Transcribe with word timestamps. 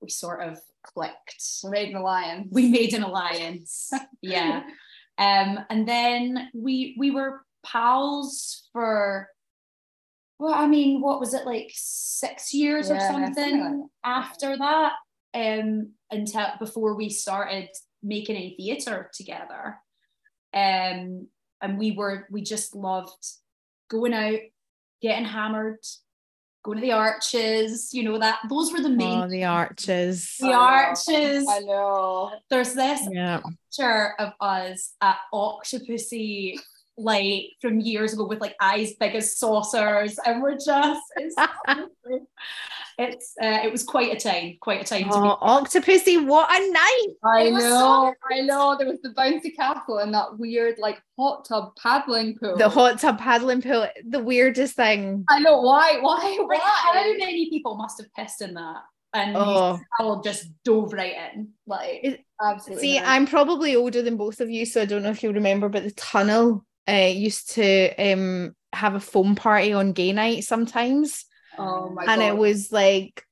we 0.00 0.08
sort 0.08 0.42
of 0.42 0.58
clicked. 0.82 1.42
We 1.62 1.70
made 1.70 1.90
an 1.90 1.96
alliance. 1.96 2.48
We 2.50 2.68
made 2.68 2.94
an 2.94 3.04
alliance. 3.04 3.92
yeah. 4.22 4.62
Um, 5.18 5.58
and 5.68 5.86
then 5.86 6.50
we 6.54 6.94
we 6.98 7.10
were 7.10 7.42
pals 7.64 8.68
for 8.72 9.28
well, 10.38 10.54
I 10.54 10.68
mean, 10.68 11.00
what 11.00 11.18
was 11.18 11.34
it 11.34 11.46
like 11.46 11.70
six 11.74 12.54
years 12.54 12.88
yeah, 12.88 12.96
or 12.96 13.00
something 13.00 13.60
like 13.60 13.90
after 14.04 14.56
that? 14.56 14.92
Um, 15.34 15.92
until 16.10 16.46
before 16.58 16.94
we 16.94 17.10
started 17.10 17.68
making 18.02 18.36
any 18.36 18.54
theatre 18.56 19.10
together. 19.12 19.76
Um, 20.54 21.26
and 21.60 21.78
we 21.78 21.92
were 21.92 22.26
we 22.30 22.42
just 22.42 22.74
loved 22.74 23.26
going 23.90 24.14
out, 24.14 24.38
getting 25.02 25.24
hammered, 25.24 25.84
going 26.62 26.78
to 26.78 26.82
the 26.82 26.92
arches, 26.92 27.92
you 27.92 28.02
know, 28.02 28.18
that 28.18 28.38
those 28.48 28.72
were 28.72 28.80
the 28.80 28.88
main 28.88 29.22
oh, 29.22 29.28
the 29.28 29.44
arches. 29.44 30.36
The 30.40 30.52
arches. 30.52 31.46
I 31.48 31.60
know. 31.60 32.32
There's 32.50 32.74
this 32.74 33.08
yeah. 33.10 33.40
picture 33.40 34.14
of 34.18 34.32
us 34.40 34.94
at 35.00 35.16
Octopussy 35.32 36.58
like 36.98 37.52
from 37.60 37.80
years 37.80 38.12
ago 38.12 38.26
with 38.26 38.40
like 38.40 38.56
eyes 38.60 38.94
big 38.94 39.14
as 39.14 39.38
saucers 39.38 40.18
and 40.26 40.42
we're 40.42 40.58
just 40.58 41.00
it's, 41.16 41.36
it's 42.98 43.34
uh, 43.42 43.60
it 43.64 43.70
was 43.70 43.84
quite 43.84 44.12
a 44.12 44.18
time 44.18 44.56
quite 44.60 44.80
a 44.80 44.84
time 44.84 45.08
oh, 45.10 45.38
octopussy 45.40 46.24
what 46.24 46.50
a 46.50 46.72
night 46.72 47.06
i 47.24 47.50
know 47.50 47.60
so 47.60 48.14
i 48.36 48.40
know 48.40 48.76
there 48.76 48.88
was 48.88 49.00
the 49.02 49.10
bouncy 49.10 49.54
castle 49.54 49.98
and 49.98 50.12
that 50.12 50.36
weird 50.38 50.76
like 50.78 51.00
hot 51.18 51.44
tub 51.44 51.72
paddling 51.80 52.36
pool 52.36 52.56
the 52.56 52.68
hot 52.68 52.98
tub 52.98 53.18
paddling 53.18 53.62
pool 53.62 53.86
the 54.08 54.22
weirdest 54.22 54.74
thing 54.74 55.24
i 55.28 55.38
know 55.38 55.60
why 55.60 55.98
why 56.00 56.36
why 56.40 56.54
like, 56.54 56.60
how 56.60 56.94
many 56.94 57.48
people 57.48 57.76
must 57.76 58.00
have 58.00 58.12
pissed 58.14 58.42
in 58.42 58.54
that 58.54 58.82
and 59.14 59.36
Oh. 59.36 59.80
I'll 59.98 60.22
just 60.22 60.50
dove 60.64 60.92
right 60.92 61.14
in. 61.32 61.48
Like 61.66 62.24
Absolutely. 62.40 62.82
See, 62.82 62.96
amazing. 62.98 63.08
I'm 63.08 63.26
probably 63.26 63.74
older 63.74 64.02
than 64.02 64.16
both 64.16 64.40
of 64.40 64.50
you, 64.50 64.64
so 64.64 64.82
I 64.82 64.84
don't 64.84 65.02
know 65.02 65.10
if 65.10 65.22
you 65.22 65.32
remember, 65.32 65.68
but 65.68 65.82
the 65.82 65.90
tunnel 65.92 66.64
uh, 66.88 66.92
used 67.14 67.50
to 67.52 67.94
um, 67.96 68.54
have 68.72 68.94
a 68.94 69.00
foam 69.00 69.34
party 69.34 69.72
on 69.72 69.92
gay 69.92 70.12
night 70.12 70.44
sometimes. 70.44 71.24
Oh 71.58 71.90
my 71.90 72.06
and 72.06 72.20
god. 72.20 72.28
it 72.28 72.36
was 72.36 72.72
like, 72.72 73.24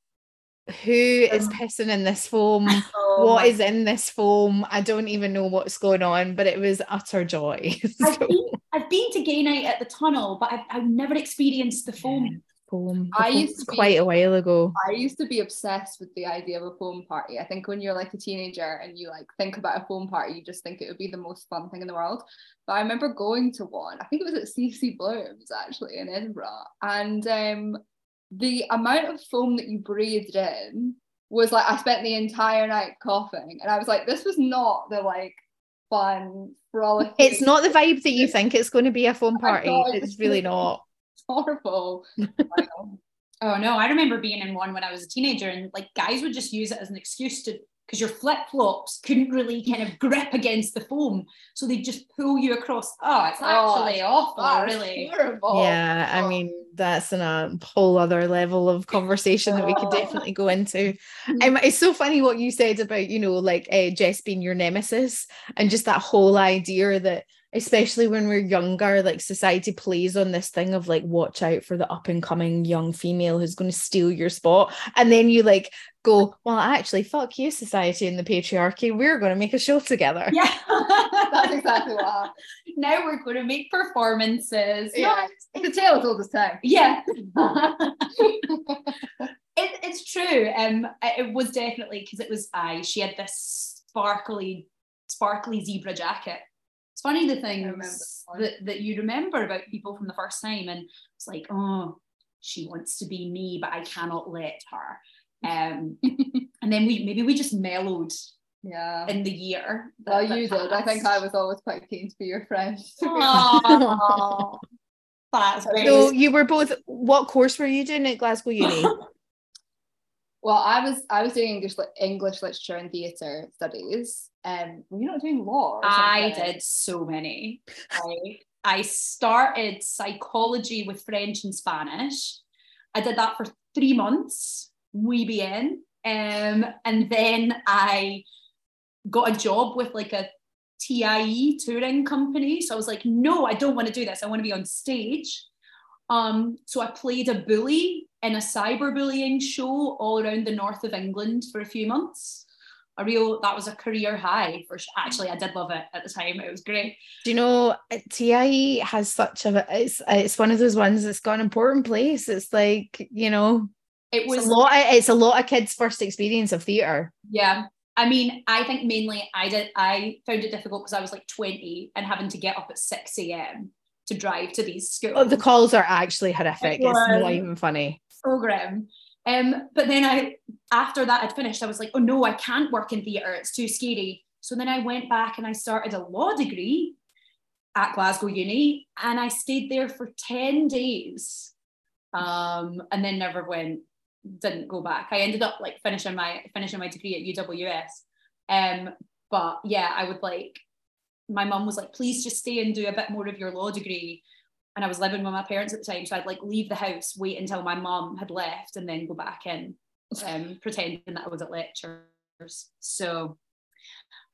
who 0.85 0.93
is 0.93 1.47
Um, 1.47 1.53
pissing 1.53 1.89
in 1.89 2.05
this 2.05 2.27
foam? 2.27 2.69
Oh 2.95 3.25
What 3.25 3.47
is 3.47 3.61
in 3.61 3.85
this 3.85 4.11
foam? 4.11 4.67
I 4.71 4.83
don't 4.83 5.09
even 5.09 5.33
know 5.33 5.47
what's 5.47 5.79
going 5.79 6.03
on, 6.03 6.35
but 6.35 6.47
it 6.47 6.59
was 6.59 6.83
utter 6.89 7.25
joy. 7.25 7.81
I've 8.03 8.19
been, 8.29 8.51
I've 8.73 8.91
been 8.91 9.11
to 9.13 9.23
gay 9.23 9.43
night 9.43 9.65
at 9.65 9.79
the 9.79 9.87
tunnel, 9.87 10.37
but 10.39 10.53
I've, 10.53 10.61
I've 10.71 10.87
never 10.89 11.15
experienced 11.15 11.87
the 11.87 11.93
foam. 11.93 12.43
Foam. 12.71 13.11
I 13.17 13.29
used 13.29 13.59
to 13.61 13.67
be- 13.67 13.77
quite 13.77 13.99
a 13.99 14.05
while 14.05 14.35
ago. 14.35 14.73
I 14.89 14.93
used 14.93 15.19
to 15.19 15.27
be 15.27 15.41
obsessed 15.41 16.01
with 16.01 16.15
the 16.15 16.27
idea 16.27 16.61
of 16.61 16.73
a 16.73 16.77
foam 16.77 17.05
party. 17.09 17.39
I 17.39 17.45
think 17.45 17.69
when 17.69 17.81
you're 17.81 17.95
like 17.95 18.15
a 18.15 18.19
teenager 18.19 18.81
and 18.83 18.99
you 18.99 19.09
like 19.09 19.27
think 19.39 19.57
about 19.57 19.81
a 19.81 19.87
foam 19.87 20.09
party, 20.09 20.35
you 20.35 20.45
just 20.45 20.63
think 20.63 20.81
it 20.81 20.89
would 20.89 20.99
be 20.99 21.11
the 21.11 21.17
most 21.17 21.49
fun 21.49 21.71
thing 21.71 21.81
in 21.81 21.87
the 21.87 21.95
world. 21.95 22.23
But 22.67 22.75
I 22.75 22.81
remember 22.81 23.13
going 23.13 23.53
to 23.55 23.65
one, 23.65 23.99
I 24.01 24.05
think 24.07 24.23
it 24.23 24.25
was 24.25 24.35
at 24.35 24.49
CC 24.49 24.97
Blooms 24.97 25.51
actually 25.51 25.99
in 25.99 26.09
Edinburgh, 26.09 26.65
and 26.83 27.27
um, 27.27 27.79
the 28.31 28.65
amount 28.71 29.15
of 29.15 29.21
foam 29.23 29.57
that 29.57 29.69
you 29.69 29.79
breathed 29.79 30.37
in 30.37 30.95
was 31.31 31.53
like 31.53 31.69
I 31.69 31.77
spent 31.77 32.03
the 32.03 32.15
entire 32.15 32.67
night 32.67 32.95
coughing, 33.03 33.59
and 33.63 33.71
I 33.71 33.79
was 33.79 33.89
like, 33.89 34.07
this 34.07 34.25
was 34.25 34.39
not 34.39 34.91
the 34.91 35.01
like 35.01 35.35
fun 35.91 36.55
frolic. 36.73 37.13
It's 37.19 37.41
not 37.41 37.63
the 37.63 37.69
vibe 37.69 38.03
that 38.03 38.11
you 38.11 38.29
think 38.29 38.55
it's 38.55 38.71
going 38.71 38.85
to 38.85 38.91
be 38.91 39.07
a 39.07 39.15
foam 39.15 39.39
party. 39.39 39.71
It's 39.95 40.19
really 40.19 40.43
not. 40.43 40.83
Horrible. 41.29 42.05
Oh 43.43 43.59
no, 43.59 43.77
I 43.77 43.89
remember 43.89 44.17
being 44.19 44.41
in 44.41 44.55
one 44.55 44.73
when 44.73 44.83
I 44.83 44.91
was 44.91 45.03
a 45.05 45.09
teenager, 45.09 45.51
and 45.51 45.71
like 45.75 45.93
guys 45.95 46.23
would 46.23 46.33
just 46.33 46.55
use 46.55 46.73
it 46.73 46.79
as 46.79 46.89
an 46.89 46.97
excuse 46.97 47.43
to 47.43 47.59
because 47.87 48.01
your 48.01 48.09
flip 48.09 48.39
flops 48.51 48.99
couldn't 49.05 49.29
really 49.29 49.63
kind 49.63 49.83
of 49.83 49.99
grip 49.99 50.33
against 50.33 50.73
the 50.73 50.81
foam, 50.81 51.27
so 51.55 51.67
they'd 51.67 51.83
just 51.83 52.09
pull 52.17 52.39
you 52.39 52.55
across. 52.55 52.95
Oh, 53.03 53.27
it's 53.27 53.39
Oh, 53.43 53.45
actually 53.85 54.01
awful, 54.01 54.43
That's 54.43 54.75
really. 54.75 55.13
horrible. 55.15 55.61
Yeah, 55.63 56.11
I 56.15 56.23
Oh. 56.23 56.29
mean 56.29 56.51
that's 56.75 57.13
in 57.13 57.21
a 57.21 57.57
whole 57.63 57.99
other 57.99 58.27
level 58.27 58.71
of 58.71 58.87
conversation 58.87 59.55
that 59.57 59.67
we 59.67 59.75
could 59.75 59.89
Oh. 59.89 59.91
definitely 60.01 60.33
go 60.33 60.49
into. 60.49 60.95
Um, 61.43 61.59
it's 61.59 61.77
so 61.79 61.93
funny 61.93 62.23
what 62.23 62.39
you 62.39 62.51
said 62.51 62.81
about 62.81 63.09
you 63.11 63.19
know 63.19 63.35
like 63.35 63.69
uh, 63.71 63.91
Jess 63.91 64.23
being 64.23 64.41
your 64.41 64.55
nemesis 64.55 65.27
and 65.59 65.69
just 65.69 65.85
that 65.85 66.01
whole 66.01 66.39
idea 66.39 66.99
that 67.01 67.25
especially 67.55 68.09
when 68.09 68.29
we're 68.29 68.39
younger 68.39 69.03
like 69.03 69.21
society 69.21 69.73
plays 69.73 70.17
on 70.17 70.33
this 70.33 70.51
thing 70.51 70.75
of 70.75 70.89
like 70.89 71.03
watch 71.05 71.43
out 71.43 71.65
for 71.65 71.77
the 71.77 71.91
up 71.91 72.09
and 72.09 72.23
coming 72.23 72.65
young 72.65 72.93
female 72.93 73.39
who's 73.39 73.55
going 73.55 73.71
to 73.71 73.77
steal 73.77 74.11
your 74.11 74.29
spot 74.29 74.75
and 74.97 75.11
then 75.11 75.29
you 75.29 75.43
like 75.43 75.73
go 76.03 76.35
well 76.45 76.59
actually 76.59 77.03
fuck 77.03 77.39
you 77.39 77.51
society 77.51 78.07
and 78.07 78.19
the 78.19 78.25
patriarchy 78.25 78.97
we're 78.97 79.19
going 79.19 79.31
to 79.31 79.39
make 79.39 79.55
a 79.55 79.59
show 79.59 79.81
together 79.81 80.29
Yeah, 80.33 80.53
That's 81.33 81.53
exactly 81.53 81.95
what 81.95 82.05
happened. 82.05 82.33
now 82.77 83.05
we're 83.05 83.23
going 83.23 83.37
to 83.37 83.45
make 83.45 83.71
performances. 83.71 84.93
Yeah. 84.95 85.27
It's 85.55 85.77
a 85.77 85.81
tale 85.81 86.01
old 86.05 86.21
as 86.21 86.29
time. 86.29 86.59
Yeah. 86.63 87.01
it, 87.09 89.31
it's 89.57 90.05
true. 90.05 90.51
Um, 90.57 90.87
it 91.03 91.33
was 91.33 91.51
definitely 91.51 92.01
because 92.01 92.21
it 92.21 92.31
was 92.31 92.49
I. 92.53 92.83
She 92.83 93.01
had 93.01 93.15
this 93.17 93.83
sparkly, 93.89 94.69
sparkly 95.07 95.65
zebra 95.65 95.95
jacket. 95.95 96.41
It's 97.07 97.19
funny 97.19 97.35
the 97.35 97.41
things 97.41 98.25
that 98.35 98.41
that, 98.41 98.53
that 98.67 98.81
you 98.81 98.97
remember 98.99 99.45
about 99.45 99.63
people 99.71 99.97
from 99.97 100.07
the 100.07 100.15
first 100.15 100.41
time, 100.43 100.69
and 100.69 100.89
it's 101.17 101.27
like, 101.29 101.47
oh, 101.51 101.99
she 102.41 102.67
wants 102.67 102.99
to 102.99 103.07
be 103.07 103.31
me, 103.31 103.59
but 103.61 103.73
I 103.73 103.83
cannot 103.85 104.31
let 104.31 104.61
her. 104.71 105.49
Um, 105.49 105.99
and 106.63 106.73
then 106.73 106.87
we 106.87 107.05
maybe 107.05 107.23
we 107.23 107.35
just 107.35 107.55
mellowed 107.55 108.13
Yeah. 108.63 109.07
in 109.09 109.23
the 109.23 109.31
year. 109.31 109.93
that- 110.05 110.13
Well, 110.13 110.29
that 110.29 110.39
you 110.39 110.49
did. 110.49 110.73
I 110.73 110.83
think 110.83 111.05
I 111.07 111.19
was 111.19 111.35
always 111.35 111.61
quite 111.61 111.89
keen 111.89 112.09
to 112.11 112.17
be 112.19 112.27
your 112.27 112.45
friend. 112.47 112.77
to 112.79 113.05
be 113.05 113.09
honest. 113.09 113.65
Aw, 113.65 114.59
That's 115.33 115.67
great. 115.67 115.87
so 115.87 116.11
you 116.11 116.31
were 116.33 116.45
both 116.45 116.73
what 116.87 117.29
course 117.29 117.59
were 117.59 117.67
you 117.67 117.85
doing 117.85 118.07
at 118.07 118.19
Glasgow 118.19 118.51
Uni 118.51 118.85
Well, 120.43 120.57
I 120.59 120.89
was 120.89 121.03
I 121.11 121.23
was 121.25 121.33
doing 121.33 121.57
English 121.57 121.77
lit- 121.77 121.89
English 122.01 122.41
literature 122.43 122.77
and 122.77 122.91
theatre 122.93 123.49
studies. 123.55 124.31
Um, 124.47 124.85
were 124.89 125.01
you 125.01 125.07
not 125.09 125.21
doing 125.21 125.45
law? 125.45 125.81
I 125.83 126.31
did 126.31 126.63
so 126.63 127.05
many. 127.05 127.63
I, 127.91 128.39
I 128.65 128.83
started 128.83 129.83
psychology 129.83 130.85
with 130.87 131.03
French 131.03 131.43
and 131.43 131.55
Spanish. 131.55 132.39
I 132.95 133.01
did 133.01 133.19
that 133.19 133.37
for 133.37 133.45
three 133.75 133.93
months, 133.93 134.71
muy 134.95 135.27
bien. 135.27 135.83
Um, 136.05 136.65
and 136.85 137.11
then 137.11 137.61
I 137.67 138.23
got 139.11 139.31
a 139.31 139.37
job 139.37 139.77
with 139.77 139.93
like 139.95 140.13
a 140.13 140.29
TIE 140.81 141.59
touring 141.65 142.05
company. 142.05 142.61
So 142.61 142.75
I 142.75 142.77
was 142.77 142.87
like, 142.87 143.05
no, 143.05 143.47
I 143.47 143.55
don't 143.55 143.75
want 143.75 143.89
to 143.89 143.93
do 143.93 144.05
this. 144.05 144.23
I 144.23 144.27
want 144.27 144.39
to 144.39 144.45
be 144.45 144.53
on 144.53 144.65
stage. 144.65 145.45
Um, 146.09 146.59
so 146.67 146.81
I 146.81 146.93
played 146.93 147.29
a 147.29 147.35
bully 147.35 148.09
in 148.23 148.37
a 148.37 148.39
cyberbullying 148.39 149.43
show 149.43 149.97
all 149.99 150.21
around 150.21 150.47
the 150.47 150.55
north 150.55 150.85
of 150.85 150.93
England 150.93 151.45
for 151.51 151.61
a 151.61 151.67
few 151.67 151.89
months. 151.89 152.46
A 152.99 153.05
real 153.05 153.41
that 153.43 153.55
was 153.55 153.69
a 153.69 153.75
career 153.77 154.17
high 154.17 154.65
for 154.67 154.79
actually 154.97 155.29
I 155.29 155.37
did 155.37 155.55
love 155.55 155.71
it 155.71 155.85
at 155.93 156.03
the 156.03 156.09
time. 156.09 156.41
It 156.41 156.51
was 156.51 156.63
great. 156.63 156.97
Do 157.25 157.31
you 157.31 157.37
know 157.37 157.77
TIE 158.11 158.81
has 158.85 159.13
such 159.13 159.45
a 159.45 159.67
it's 159.71 160.01
it's 160.09 160.39
one 160.39 160.51
of 160.51 160.59
those 160.59 160.77
ones 160.77 161.05
that's 161.05 161.21
got 161.21 161.35
an 161.35 161.41
important 161.41 161.87
place. 161.87 162.29
It's 162.29 162.53
like 162.53 163.07
you 163.11 163.31
know 163.31 163.69
It 164.13 164.23
it's 164.23 164.29
was 164.35 164.47
a 164.47 164.51
lot. 164.51 164.73
Of, 164.73 164.95
it's 164.95 165.09
a 165.11 165.15
lot 165.15 165.39
of 165.39 165.47
kids' 165.47 165.75
first 165.75 166.01
experience 166.01 166.53
of 166.53 166.63
theatre. 166.65 167.13
Yeah. 167.31 167.65
I 167.99 168.09
mean, 168.09 168.43
I 168.47 168.65
think 168.65 168.85
mainly 168.87 169.29
I 169.35 169.49
did 169.49 169.71
I 169.75 170.19
found 170.27 170.45
it 170.45 170.51
difficult 170.51 170.85
because 170.85 170.93
I 170.93 171.01
was 171.01 171.13
like 171.13 171.27
20 171.29 171.93
and 171.97 172.05
having 172.07 172.29
to 172.29 172.39
get 172.39 172.57
up 172.57 172.69
at 172.71 172.79
6 172.79 173.19
a.m. 173.19 173.71
to 174.09 174.15
drive 174.15 174.53
to 174.53 174.63
these 174.63 174.91
schools. 174.91 175.15
Oh, 175.17 175.25
the 175.25 175.37
calls 175.39 175.73
are 175.73 175.85
actually 175.87 176.33
horrific. 176.33 176.81
It's 176.81 177.09
not 177.09 177.33
even 177.33 177.57
funny. 177.57 178.03
so 178.09 178.39
grim. 178.39 178.89
Um, 179.27 179.69
but 179.75 179.89
then 179.89 180.05
I 180.05 180.37
after 180.73 181.05
that 181.05 181.23
had 181.23 181.35
finished, 181.35 181.63
I 181.63 181.67
was 181.67 181.79
like, 181.79 181.91
oh 181.95 181.99
no, 181.99 182.25
I 182.25 182.33
can't 182.35 182.73
work 182.73 182.93
in 182.93 183.03
theatre, 183.03 183.33
it's 183.35 183.55
too 183.55 183.69
scary. 183.69 184.25
So 184.41 184.55
then 184.55 184.69
I 184.69 184.81
went 184.81 185.09
back 185.09 185.39
and 185.39 185.47
I 185.47 185.53
started 185.53 185.95
a 185.95 186.05
law 186.05 186.35
degree 186.35 186.95
at 187.75 187.95
Glasgow 187.95 188.29
Uni 188.29 188.87
and 189.03 189.19
I 189.19 189.29
stayed 189.29 189.71
there 189.71 189.89
for 189.89 190.13
10 190.17 190.69
days. 190.69 191.53
Um, 192.15 192.83
and 192.93 193.05
then 193.05 193.19
never 193.19 193.45
went, 193.45 193.81
didn't 194.41 194.69
go 194.69 194.81
back. 194.81 195.09
I 195.11 195.19
ended 195.19 195.43
up 195.43 195.59
like 195.61 195.81
finishing 195.83 196.15
my 196.15 196.45
finishing 196.55 196.79
my 196.79 196.89
degree 196.89 197.37
at 197.37 197.47
UWS. 197.47 197.91
Um, 198.49 198.95
but 199.31 199.61
yeah, 199.65 199.91
I 199.95 200.05
would 200.05 200.23
like 200.23 200.57
my 201.29 201.45
mum 201.45 201.67
was 201.67 201.77
like, 201.77 201.93
please 201.93 202.23
just 202.23 202.39
stay 202.39 202.61
and 202.61 202.75
do 202.75 202.87
a 202.87 202.93
bit 202.93 203.11
more 203.11 203.27
of 203.27 203.39
your 203.39 203.51
law 203.51 203.71
degree. 203.71 204.23
And 204.77 204.85
I 204.85 204.89
was 204.89 205.01
living 205.01 205.25
with 205.25 205.33
my 205.33 205.43
parents 205.43 205.73
at 205.73 205.81
the 205.85 205.91
time. 205.91 206.05
So 206.07 206.17
I'd 206.17 206.27
like 206.27 206.43
leave 206.43 206.69
the 206.69 206.75
house, 206.75 207.17
wait 207.17 207.39
until 207.39 207.63
my 207.63 207.75
mum 207.75 208.19
had 208.19 208.31
left, 208.31 208.77
and 208.77 208.89
then 208.89 209.07
go 209.07 209.15
back 209.15 209.47
in, 209.47 209.75
um, 210.25 210.59
pretending 210.63 211.03
that 211.07 211.25
I 211.25 211.29
was 211.29 211.43
at 211.43 211.51
lectures. 211.51 212.03
So 212.81 213.39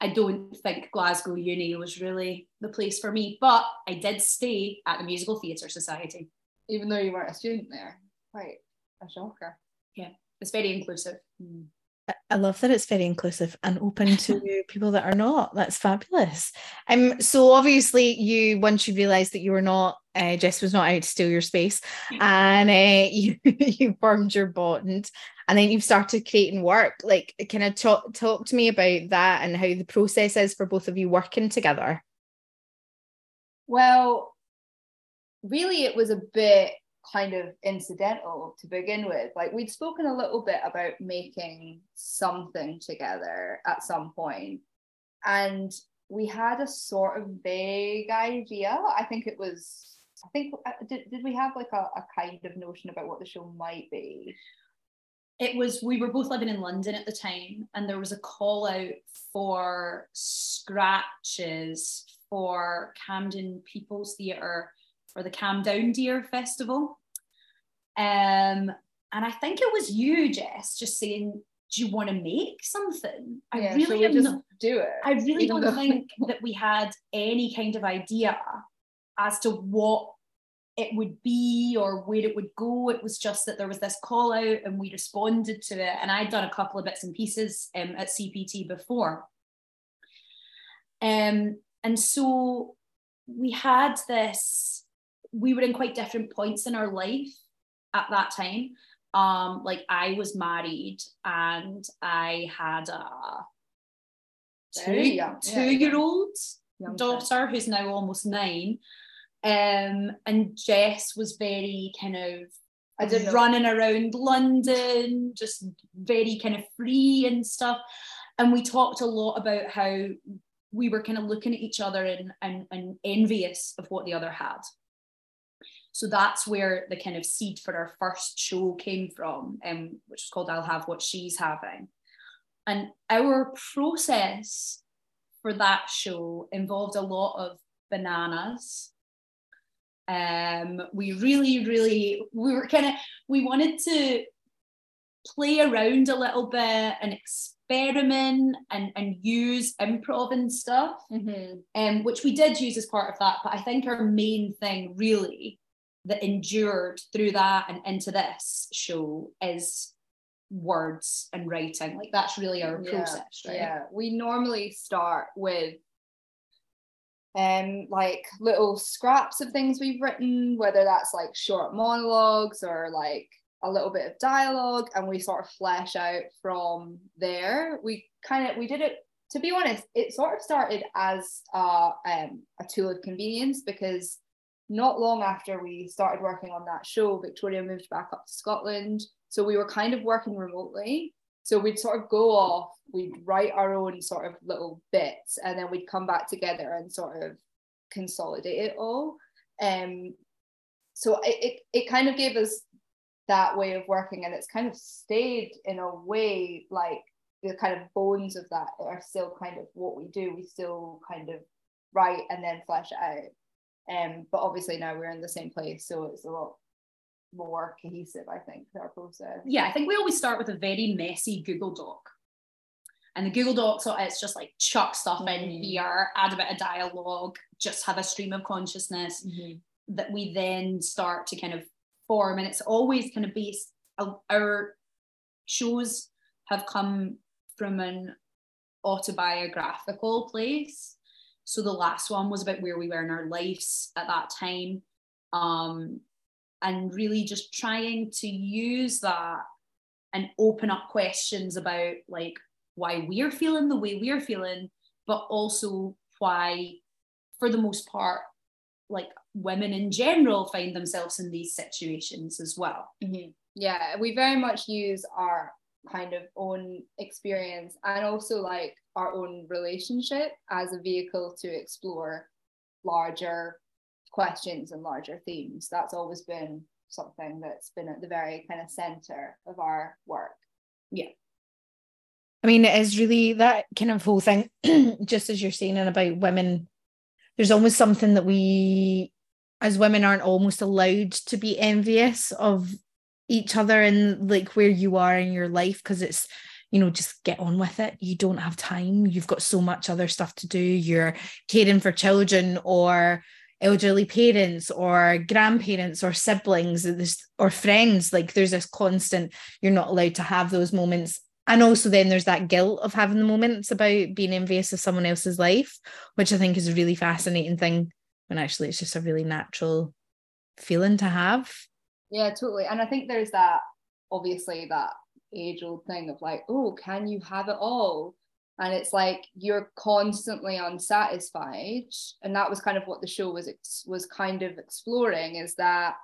I 0.01 0.09
don't 0.09 0.57
think 0.57 0.91
Glasgow 0.91 1.37
Uni 1.37 1.77
was 1.77 2.01
really 2.01 2.49
the 2.61 2.69
place 2.69 2.99
for 2.99 3.13
me, 3.13 3.39
but 3.41 3.65
I 3.89 3.95
did 3.95 4.21
stay 4.21 4.81
at 4.87 4.99
the 4.99 5.05
Musical 5.05 5.39
Theatre 5.39 5.69
Society. 5.69 6.29
Even 6.69 6.89
though 6.89 6.99
you 6.99 7.13
weren't 7.13 7.31
a 7.31 7.35
student 7.35 7.69
there. 7.71 8.01
Quite 8.33 8.59
a 9.01 9.09
shocker. 9.09 9.57
Yeah, 9.95 10.11
it's 10.41 10.51
very 10.51 10.73
inclusive. 10.75 11.19
Mm. 11.41 11.67
I 12.31 12.35
love 12.35 12.61
that 12.61 12.71
it's 12.71 12.87
very 12.87 13.05
inclusive 13.05 13.57
and 13.63 13.79
open 13.79 14.17
to 14.17 14.41
people 14.69 14.91
that 14.93 15.05
are 15.05 15.15
not. 15.15 15.55
That's 15.55 15.79
fabulous. 15.79 16.53
Um, 16.89 17.21
so 17.21 17.53
obviously 17.53 18.13
you 18.13 18.59
once 18.61 18.89
you 18.89 18.95
realised 18.95 19.33
that 19.35 19.41
you 19.41 19.53
were 19.53 19.63
not 19.63 19.99
uh, 20.15 20.37
Jess 20.37 20.61
was 20.61 20.73
not 20.73 20.91
out 20.91 21.03
to 21.03 21.09
steal 21.09 21.29
your 21.29 21.41
space, 21.41 21.81
and 22.21 22.69
uh, 22.71 23.09
you 23.13 23.37
you 23.45 23.97
formed 24.01 24.35
your 24.35 24.47
bond, 24.47 25.11
and 25.49 25.59
then 25.59 25.71
you've 25.71 25.85
started 25.85 26.29
creating 26.29 26.63
work. 26.63 27.01
Like, 27.03 27.35
can 27.49 27.63
I 27.63 27.71
talk 27.71 28.13
talk 28.15 28.47
to 28.47 28.57
me 28.57 28.69
about 28.69 29.11
that 29.11 29.43
and 29.43 29.57
how 29.57 29.69
the 29.69 29.85
process 29.85 30.37
is 30.37 30.55
for 30.55 30.67
both 30.67 30.89
of 30.89 30.99
you 30.99 31.09
working 31.09 31.49
together? 31.49 32.03
Well, 33.67 34.35
really, 35.43 35.85
it 35.85 35.97
was 35.97 36.11
a 36.11 36.21
bit 36.35 36.73
kind 37.11 37.35
of 37.35 37.55
incidental 37.63 38.57
to 38.61 38.67
begin 38.67 39.07
with. 39.07 39.31
Like, 39.35 39.53
we'd 39.53 39.71
spoken 39.71 40.07
a 40.07 40.17
little 40.17 40.43
bit 40.43 40.61
about 40.65 41.01
making 41.01 41.81
something 41.95 42.81
together 42.81 43.61
at 43.67 43.83
some 43.83 44.13
point, 44.15 44.61
and 45.25 45.73
we 46.09 46.27
had 46.27 46.61
a 46.61 46.67
sort 46.67 47.21
of 47.21 47.29
vague 47.43 48.11
idea. 48.11 48.79
I 48.97 49.05
think 49.05 49.27
it 49.27 49.39
was, 49.39 49.97
I 50.25 50.29
think, 50.29 50.55
uh, 50.67 50.73
did, 50.89 51.11
did 51.11 51.25
we 51.25 51.35
have 51.35 51.53
like 51.57 51.73
a, 51.73 51.89
a 51.97 52.07
kind 52.19 52.39
of 52.45 52.57
notion 52.57 52.91
about 52.91 53.09
what 53.09 53.19
the 53.19 53.27
show 53.27 53.53
might 53.57 53.91
be? 53.91 54.37
it 55.43 55.57
was 55.57 55.83
we 55.83 56.01
were 56.01 56.13
both 56.13 56.29
living 56.29 56.49
in 56.49 56.61
London 56.61 56.95
at 56.95 57.05
the 57.05 57.11
time, 57.13 57.69
and 57.75 57.89
there 57.89 57.99
was 57.99 58.13
a 58.13 58.19
call 58.19 58.69
out 58.69 58.93
for 59.33 60.09
scratches 60.13 62.05
for 62.31 62.95
Camden 63.07 63.61
People's 63.71 64.15
Theatre 64.15 64.71
for 65.13 65.23
the 65.23 65.31
Calm 65.31 65.63
Down 65.63 65.93
Dear 65.93 66.23
Festival. 66.25 66.99
Um, 67.97 68.71
and 69.15 69.25
I 69.25 69.31
think 69.31 69.61
it 69.61 69.73
was 69.73 69.91
you, 69.91 70.33
Jess, 70.33 70.79
just 70.79 70.99
saying, 70.99 71.43
"Do 71.73 71.85
you 71.85 71.91
want 71.91 72.09
to 72.09 72.15
make 72.15 72.65
something?" 72.65 73.43
I 73.53 73.61
yeah, 73.61 73.75
really 73.75 73.99
we 73.99 74.05
am 74.07 74.13
just 74.13 74.25
not- 74.25 74.43
do 74.59 74.79
it. 74.79 74.89
I 75.05 75.13
really 75.13 75.47
don't 75.47 75.61
though- 75.61 75.73
think 75.73 76.09
that 76.27 76.41
we 76.43 76.53
had 76.53 76.93
any 77.13 77.55
kind 77.55 77.77
of 77.77 77.85
idea 77.85 78.39
as 79.19 79.39
to 79.41 79.51
what 79.51 80.15
it 80.79 80.97
would 80.97 81.23
be 81.23 81.77
or 81.79 82.01
where 82.03 82.21
it 82.21 82.35
would 82.35 82.49
go. 82.57 82.89
It 82.89 83.03
was 83.03 83.19
just 83.19 83.45
that 83.45 83.59
there 83.59 83.69
was 83.69 83.79
this 83.81 83.99
call 84.03 84.33
out 84.33 84.61
and 84.65 84.79
we 84.79 84.91
responded 84.91 85.61
to 85.63 85.75
it. 85.75 85.99
And 86.01 86.11
I'd 86.11 86.31
done 86.31 86.45
a 86.45 86.51
couple 86.55 86.79
of 86.79 86.87
bits 86.87 87.05
and 87.05 87.15
pieces 87.15 87.69
um, 87.75 87.95
at 87.99 88.09
CPT 88.09 88.67
before. 88.67 89.29
Um, 91.03 91.59
and 91.85 91.99
so 92.01 92.77
we 93.27 93.51
had 93.51 93.97
this, 94.09 94.82
we 95.33 95.55
were 95.55 95.63
in 95.63 95.73
quite 95.73 95.95
different 95.95 96.33
points 96.33 96.67
in 96.67 96.75
our 96.75 96.93
life 96.93 97.33
at 97.95 98.07
that 98.11 98.31
time. 98.37 98.71
Um, 99.15 99.63
like 99.65 99.85
I 99.89 100.15
was 100.17 100.37
married 100.37 100.99
and 101.25 101.85
I 102.01 102.51
had 102.57 102.89
a 102.89 103.45
two, 104.75 104.93
young, 104.93 105.15
yeah, 105.15 105.35
two 105.43 105.71
year 105.71 105.97
old 105.97 106.37
Young 106.83 106.97
daughter 106.97 107.47
who's 107.47 107.69
now 107.69 107.89
almost 107.89 108.27
nine. 108.27 108.79
Um, 109.45 110.13
and 110.27 110.57
Jess 110.57 111.17
was 111.17 111.37
very 111.37 111.93
kind 112.01 112.17
of 112.17 112.41
I 112.99 113.07
know. 113.07 113.33
running 113.33 113.67
around 113.67 114.15
London, 114.15 115.33
just 115.37 115.65
very 115.95 116.39
kind 116.43 116.57
of 116.57 116.63
free 116.77 117.27
and 117.27 117.47
stuff. 117.47 117.79
And 118.39 118.53
we 118.53 118.63
talked 118.63 119.01
a 119.01 119.07
lot 119.07 119.37
about 119.37 119.69
how 119.69 120.09
we 120.73 120.89
were 120.89 121.03
kind 121.03 121.19
of 121.19 121.25
looking 121.25 121.55
at 121.55 121.61
each 121.61 121.81
other 121.81 122.05
and, 122.05 122.33
and, 122.41 122.67
and 122.71 122.97
envious 123.05 123.75
of 123.79 123.87
what 123.89 124.07
the 124.07 124.15
other 124.15 124.31
had. 124.31 124.59
So 125.93 126.09
that's 126.09 126.47
where 126.47 126.87
the 126.89 126.97
kind 126.97 127.17
of 127.17 127.25
seed 127.25 127.59
for 127.59 127.77
our 127.77 127.93
first 127.99 128.39
show 128.39 128.73
came 128.73 129.11
from, 129.11 129.59
um, 129.65 130.01
which 130.09 130.25
is 130.25 130.31
called 130.31 130.49
I'll 130.49 130.63
Have 130.63 130.89
What 130.89 131.03
She's 131.03 131.39
Having. 131.39 131.89
And 132.67 132.89
our 133.11 133.53
process 133.75 134.83
for 135.43 135.53
that 135.53 135.91
show 135.91 136.49
involved 136.51 136.97
a 136.97 137.03
lot 137.03 137.37
of 137.37 137.59
bananas. 137.91 138.93
Um, 140.09 140.81
we 140.93 141.13
really, 141.13 141.67
really, 141.67 142.23
we 142.33 142.55
were 142.55 142.67
kind 142.67 142.87
of, 142.87 142.93
we 143.29 143.45
wanted 143.45 143.79
to 143.81 144.25
play 145.27 145.61
around 145.61 146.09
a 146.09 146.19
little 146.19 146.47
bit 146.47 146.95
and 147.01 147.13
experiment 147.13 148.57
and, 148.71 148.93
and 148.97 149.17
use 149.21 149.75
improv 149.81 150.33
and 150.33 150.53
stuff, 150.53 150.97
Mhm. 151.11 151.63
um, 151.75 152.03
which 152.03 152.25
we 152.25 152.35
did 152.35 152.61
use 152.61 152.77
as 152.77 152.87
part 152.87 153.13
of 153.13 153.19
that. 153.19 153.39
But 153.45 153.55
I 153.55 153.63
think 153.63 153.87
our 153.87 154.03
main 154.03 154.55
thing 154.55 154.95
really 154.97 155.59
that 156.05 156.23
endured 156.23 157.01
through 157.13 157.33
that 157.33 157.67
and 157.69 157.81
into 157.87 158.11
this 158.11 158.69
show 158.73 159.31
is 159.41 159.95
words 160.51 161.29
and 161.33 161.49
writing. 161.49 161.97
Like 161.97 162.11
that's 162.13 162.39
really 162.39 162.63
our 162.63 162.83
Yeah, 162.83 162.91
process, 162.91 163.43
right? 163.47 163.55
Yeah, 163.55 163.83
we 163.93 164.11
normally 164.11 164.73
start 164.73 165.27
with 165.37 165.75
um 167.35 167.87
like 167.89 168.27
little 168.41 168.77
scraps 168.77 169.41
of 169.41 169.51
things 169.53 169.81
we've 169.81 170.03
written, 170.03 170.57
whether 170.59 170.85
that's 170.85 171.15
like 171.15 171.35
short 171.35 171.75
monologues 171.75 172.63
or 172.63 172.91
like 172.93 173.29
a 173.63 173.71
little 173.71 173.91
bit 173.91 174.07
of 174.07 174.19
dialogue, 174.19 174.91
and 174.95 175.07
we 175.07 175.19
sort 175.19 175.45
of 175.45 175.51
flesh 175.51 175.97
out 175.97 176.25
from 176.43 176.99
there. 177.17 177.79
We 177.83 178.07
kind 178.27 178.51
of 178.51 178.57
we 178.57 178.67
did 178.67 178.81
it. 178.81 178.97
To 179.31 179.41
be 179.41 179.51
honest, 179.51 179.85
it 179.95 180.13
sort 180.13 180.37
of 180.37 180.43
started 180.43 180.85
as 180.95 181.41
a, 181.55 181.93
um, 182.07 182.43
a 182.61 182.67
tool 182.71 182.91
of 182.91 183.01
convenience 183.01 183.63
because 183.63 184.19
not 184.73 184.99
long 184.99 185.23
after 185.23 185.63
we 185.63 185.87
started 185.87 186.23
working 186.23 186.51
on 186.51 186.65
that 186.65 186.87
show, 186.87 187.19
Victoria 187.19 187.63
moved 187.63 187.89
back 187.91 188.09
up 188.13 188.25
to 188.27 188.33
Scotland. 188.33 189.03
So 189.29 189.45
we 189.45 189.57
were 189.57 189.69
kind 189.69 189.93
of 189.93 190.03
working 190.03 190.35
remotely. 190.35 191.15
So 191.43 191.59
we'd 191.59 191.79
sort 191.79 192.01
of 192.01 192.09
go 192.09 192.31
off, 192.31 192.71
we'd 192.93 193.13
write 193.25 193.53
our 193.53 193.75
own 193.75 194.01
sort 194.01 194.27
of 194.27 194.35
little 194.45 194.81
bits, 194.93 195.39
and 195.45 195.59
then 195.59 195.71
we'd 195.71 195.89
come 195.89 196.07
back 196.07 196.29
together 196.29 196.77
and 196.79 196.93
sort 196.93 197.23
of 197.23 197.33
consolidate 197.91 198.71
it 198.71 198.77
all. 198.79 199.17
Um, 199.61 200.15
so 200.95 201.21
it, 201.23 201.37
it, 201.45 201.61
it 201.73 201.89
kind 201.89 202.09
of 202.09 202.17
gave 202.17 202.37
us 202.37 202.63
that 203.29 203.57
way 203.57 203.73
of 203.73 203.83
working, 203.89 204.25
and 204.25 204.33
it's 204.33 204.47
kind 204.47 204.69
of 204.69 204.77
stayed 204.77 205.53
in 205.65 205.81
a 205.81 205.95
way 205.95 206.67
like 206.71 207.03
the 207.43 207.55
kind 207.55 207.75
of 207.75 207.93
bones 207.95 208.37
of 208.37 208.45
that 208.51 208.69
are 208.79 209.03
still 209.07 209.35
kind 209.43 209.59
of 209.59 209.67
what 209.75 209.97
we 209.97 210.07
do. 210.09 210.33
We 210.35 210.45
still 210.45 211.01
kind 211.11 211.29
of 211.29 211.41
write 211.93 212.23
and 212.31 212.43
then 212.43 212.63
flesh 212.67 212.91
out. 213.03 213.31
Um, 213.91 214.27
but 214.31 214.39
obviously 214.41 214.77
now 214.79 214.95
we're 214.95 215.11
in 215.11 215.21
the 215.21 215.29
same 215.29 215.51
place, 215.51 215.87
so 215.87 216.05
it's 216.05 216.25
a 216.25 216.31
lot 216.31 216.57
more 217.35 217.77
cohesive, 217.83 218.29
I 218.29 218.39
think, 218.39 218.67
our 218.79 218.91
process. 218.91 219.41
yeah, 219.45 219.65
I 219.67 219.73
think 219.73 219.89
we 219.89 219.97
always 219.97 220.17
start 220.19 220.39
with 220.39 220.49
a 220.51 220.55
very 220.57 220.95
messy 220.97 221.43
Google 221.43 221.73
Doc. 221.75 222.09
And 223.17 223.27
the 223.27 223.31
Google 223.31 223.55
Doc, 223.55 223.83
so 223.83 223.95
it's 223.97 224.21
just 224.21 224.37
like 224.37 224.53
chuck 224.59 224.95
stuff 224.95 225.21
in 225.23 225.27
Mhm. 225.27 225.65
here, 225.65 226.09
add 226.17 226.33
a 226.33 226.37
bit 226.37 226.51
of 226.51 226.57
dialogue, 226.59 227.39
just 227.59 227.85
have 227.87 227.99
a 227.99 228.03
stream 228.03 228.33
of 228.33 228.45
consciousness 228.45 229.27
that 229.89 230.11
we 230.13 230.33
then 230.33 230.81
start 230.81 231.27
to 231.27 231.37
kind 231.37 231.53
of 231.53 231.65
form. 232.07 232.39
And 232.39 232.47
it's 232.47 232.61
always 232.63 233.13
kind 233.13 233.27
of 233.27 233.35
based, 233.35 233.73
our 234.31 234.77
shows 235.47 236.11
have 236.47 236.65
come 236.67 237.19
from 237.57 237.81
an 237.81 238.17
autobiographical 238.85 240.29
place. 240.31 240.97
So 241.45 241.63
the 241.63 241.73
last 241.73 242.11
one 242.11 242.31
was 242.31 242.43
about 242.43 242.63
where 242.63 242.79
we 242.79 242.89
were 242.89 243.03
in 243.03 243.11
our 243.11 243.27
lives 243.27 243.93
at 243.97 244.07
that 244.07 244.31
time. 244.31 244.83
Um, 245.33 246.01
and 246.63 246.95
really 246.95 247.25
just 247.25 247.53
trying 247.53 248.11
to 248.13 248.29
use 248.29 249.01
that 249.01 249.41
and 250.15 250.29
open 250.39 250.71
up 250.71 250.89
questions 250.91 251.57
about 251.57 251.95
like 252.09 252.35
why 252.77 253.05
we're 253.09 253.31
feeling 253.31 253.69
the 253.69 253.77
way 253.77 253.97
we're 253.97 254.21
feeling, 254.21 254.71
but 255.07 255.27
also 255.29 255.97
why, 256.19 256.75
for 257.39 257.51
the 257.51 257.59
most 257.59 257.89
part, 257.89 258.21
like 258.89 259.09
women 259.35 259.73
in 259.73 259.91
general 259.91 260.47
find 260.47 260.77
themselves 260.77 261.19
in 261.19 261.31
these 261.31 261.55
situations 261.55 262.41
as 262.41 262.57
well. 262.57 262.91
Mhm. 263.03 263.35
Yeah, 263.55 263.97
we 263.99 264.15
very 264.15 264.37
much 264.39 264.69
use 264.69 265.05
our 265.17 265.53
kind 265.91 266.13
of 266.13 266.23
own 266.37 266.85
experience 266.99 267.77
and 267.85 268.05
also 268.05 268.41
like 268.41 268.77
our 268.97 269.13
own 269.13 269.47
relationship 269.49 270.33
as 270.51 270.73
a 270.73 270.81
vehicle 270.81 271.37
to 271.41 271.49
explore 271.49 272.29
larger 272.85 273.57
questions 274.11 274.73
and 274.73 274.83
larger 274.83 275.23
themes. 275.25 275.69
That's 275.71 275.95
always 275.95 276.23
been 276.23 276.63
something 276.89 277.41
that's 277.41 277.71
been 277.75 277.89
at 277.89 278.01
the 278.01 278.09
very 278.09 278.45
kind 278.49 278.61
of 278.61 278.71
center 278.71 279.37
of 279.47 279.59
our 279.59 279.97
work. 280.07 280.33
Yeah. 280.91 281.07
I 282.45 282.47
mean, 282.47 282.65
it 282.65 282.79
is 282.79 282.99
really 282.99 283.35
that 283.35 283.67
kind 283.77 283.91
of 283.91 284.05
whole 284.05 284.21
thing, 284.21 284.51
just 285.05 285.31
as 285.31 285.41
you're 285.41 285.53
saying, 285.53 285.79
and 285.79 285.89
about 285.89 286.17
women, 286.17 286.69
there's 287.37 287.53
almost 287.53 287.77
something 287.77 288.15
that 288.15 288.25
we, 288.25 289.13
as 289.61 289.79
women, 289.79 290.05
aren't 290.05 290.23
almost 290.23 290.61
allowed 290.61 291.13
to 291.13 291.37
be 291.37 291.59
envious 291.59 292.33
of 292.33 292.75
each 293.29 293.57
other 293.57 293.81
and 293.81 294.29
like 294.29 294.57
where 294.57 294.69
you 294.69 294.97
are 294.97 295.17
in 295.17 295.33
your 295.33 295.49
life 295.49 295.83
because 295.83 296.03
it's, 296.03 296.27
you 296.73 296.81
know, 296.81 296.91
just 296.91 297.23
get 297.23 297.39
on 297.39 297.59
with 297.59 297.79
it. 297.79 297.97
You 298.01 298.17
don't 298.17 298.39
have 298.39 298.57
time. 298.57 299.07
You've 299.07 299.29
got 299.29 299.43
so 299.43 299.61
much 299.61 299.89
other 299.89 300.09
stuff 300.09 300.35
to 300.37 300.49
do. 300.49 300.59
You're 300.59 301.15
caring 301.49 301.79
for 301.79 301.93
children 301.93 302.59
or 302.65 303.23
elderly 303.61 304.05
parents 304.05 304.73
or 304.73 305.25
grandparents 305.29 306.03
or 306.03 306.13
siblings 306.13 306.85
or 307.39 307.51
friends. 307.51 308.13
Like 308.13 308.33
there's 308.33 308.51
this 308.51 308.67
constant, 308.67 309.33
you're 309.61 309.71
not 309.71 309.89
allowed 309.89 310.17
to 310.17 310.23
have 310.23 310.51
those 310.51 310.73
moments 310.73 311.21
and 311.47 311.63
also 311.63 311.89
then 311.89 312.09
there's 312.09 312.25
that 312.25 312.49
guilt 312.49 312.81
of 312.83 312.95
having 312.95 313.19
the 313.19 313.25
moments 313.25 313.71
about 313.71 314.15
being 314.15 314.33
envious 314.33 314.73
of 314.73 314.79
someone 314.79 315.05
else's 315.05 315.41
life 315.41 315.81
which 316.15 316.33
i 316.33 316.37
think 316.37 316.57
is 316.57 316.69
a 316.69 316.73
really 316.73 316.95
fascinating 316.95 317.57
thing 317.57 317.91
when 318.29 318.39
actually 318.39 318.69
it's 318.69 318.79
just 318.79 318.95
a 318.95 319.01
really 319.01 319.25
natural 319.25 319.93
feeling 320.57 320.97
to 320.97 321.05
have 321.05 321.53
Yeah, 322.11 322.31
totally. 322.31 322.67
And 322.67 322.81
I 322.81 322.87
think 322.87 323.09
there's 323.09 323.31
that 323.31 323.61
obviously 324.11 324.67
that 324.69 324.91
age 325.35 325.63
old 325.63 325.85
thing 325.87 326.11
of 326.11 326.21
like, 326.21 326.43
oh, 326.49 326.73
can 326.83 327.09
you 327.09 327.21
have 327.21 327.49
it 327.49 327.57
all? 327.59 328.15
And 328.59 328.73
it's 328.73 328.93
like 328.93 329.27
you're 329.35 329.73
constantly 329.77 330.57
unsatisfied. 330.57 331.85
And 332.23 332.37
that 332.37 332.51
was 332.51 332.61
kind 332.61 332.77
of 332.77 332.85
what 332.85 333.01
the 333.01 333.07
show 333.07 333.31
was 333.31 333.49
was 333.87 334.07
kind 334.07 334.43
of 334.43 334.59
exploring 334.59 335.37
is 335.37 335.55
that 335.57 335.95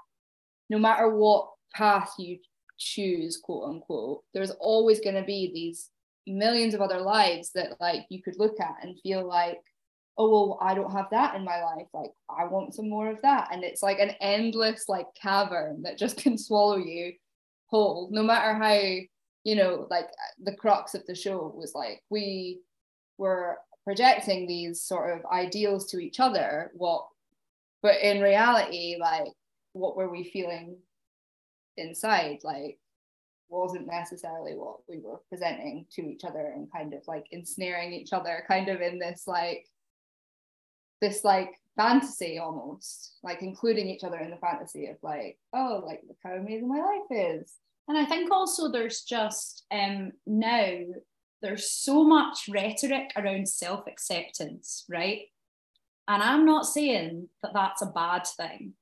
no 0.70 0.78
matter 0.78 1.08
what 1.14 1.50
path 1.74 2.12
you 2.18 2.38
choose, 2.78 3.36
quote 3.36 3.68
unquote, 3.68 4.22
there's 4.34 4.50
always 4.52 5.00
going 5.00 5.16
to 5.16 5.24
be 5.24 5.50
these 5.52 5.90
millions 6.26 6.74
of 6.74 6.80
other 6.80 7.00
lives 7.00 7.52
that 7.54 7.80
like 7.80 8.06
you 8.10 8.22
could 8.22 8.38
look 8.38 8.60
at 8.60 8.76
and 8.82 8.98
feel 9.00 9.26
like 9.26 9.60
oh 10.18 10.30
well 10.30 10.58
i 10.60 10.74
don't 10.74 10.92
have 10.92 11.06
that 11.10 11.34
in 11.34 11.44
my 11.44 11.62
life 11.62 11.86
like 11.94 12.10
i 12.28 12.44
want 12.44 12.74
some 12.74 12.88
more 12.88 13.08
of 13.10 13.20
that 13.22 13.48
and 13.52 13.64
it's 13.64 13.82
like 13.82 13.98
an 13.98 14.10
endless 14.20 14.88
like 14.88 15.06
cavern 15.20 15.82
that 15.82 15.96
just 15.98 16.18
can 16.18 16.36
swallow 16.38 16.76
you 16.76 17.12
whole 17.66 18.08
no 18.10 18.22
matter 18.22 18.54
how 18.54 18.98
you 19.48 19.56
know 19.56 19.86
like 19.88 20.08
the 20.44 20.52
crux 20.52 20.94
of 20.94 21.06
the 21.06 21.14
show 21.14 21.50
was 21.56 21.74
like 21.74 22.02
we 22.10 22.60
were 23.16 23.56
projecting 23.82 24.46
these 24.46 24.82
sort 24.82 25.16
of 25.16 25.24
ideals 25.32 25.86
to 25.86 25.98
each 25.98 26.20
other 26.20 26.70
what 26.74 27.06
but 27.82 27.98
in 28.02 28.20
reality 28.20 28.98
like 29.00 29.32
what 29.72 29.96
were 29.96 30.10
we 30.10 30.22
feeling 30.22 30.76
inside 31.78 32.40
like 32.44 32.78
wasn't 33.48 33.86
necessarily 33.86 34.52
what 34.52 34.80
we 34.86 34.98
were 34.98 35.18
presenting 35.30 35.86
to 35.90 36.02
each 36.02 36.24
other 36.24 36.52
and 36.54 36.70
kind 36.70 36.92
of 36.92 37.00
like 37.08 37.24
ensnaring 37.30 37.94
each 37.94 38.12
other 38.12 38.44
kind 38.46 38.68
of 38.68 38.82
in 38.82 38.98
this 38.98 39.22
like 39.26 39.64
this 41.00 41.24
like 41.24 41.54
fantasy 41.74 42.38
almost 42.38 43.14
like 43.22 43.40
including 43.40 43.88
each 43.88 44.04
other 44.04 44.18
in 44.18 44.30
the 44.30 44.36
fantasy 44.36 44.88
of 44.88 44.96
like 45.02 45.38
oh 45.54 45.82
like 45.86 46.02
look 46.06 46.18
how 46.22 46.32
amazing 46.32 46.68
my 46.68 46.80
life 46.80 47.38
is 47.40 47.54
and 47.88 47.96
i 47.98 48.04
think 48.04 48.30
also 48.30 48.70
there's 48.70 49.02
just 49.02 49.64
um 49.70 50.12
now 50.26 50.78
there's 51.42 51.70
so 51.70 52.04
much 52.04 52.48
rhetoric 52.48 53.10
around 53.16 53.48
self-acceptance 53.48 54.84
right 54.88 55.22
and 56.06 56.22
i'm 56.22 56.44
not 56.44 56.66
saying 56.66 57.28
that 57.42 57.52
that's 57.54 57.82
a 57.82 57.86
bad 57.86 58.26
thing 58.26 58.72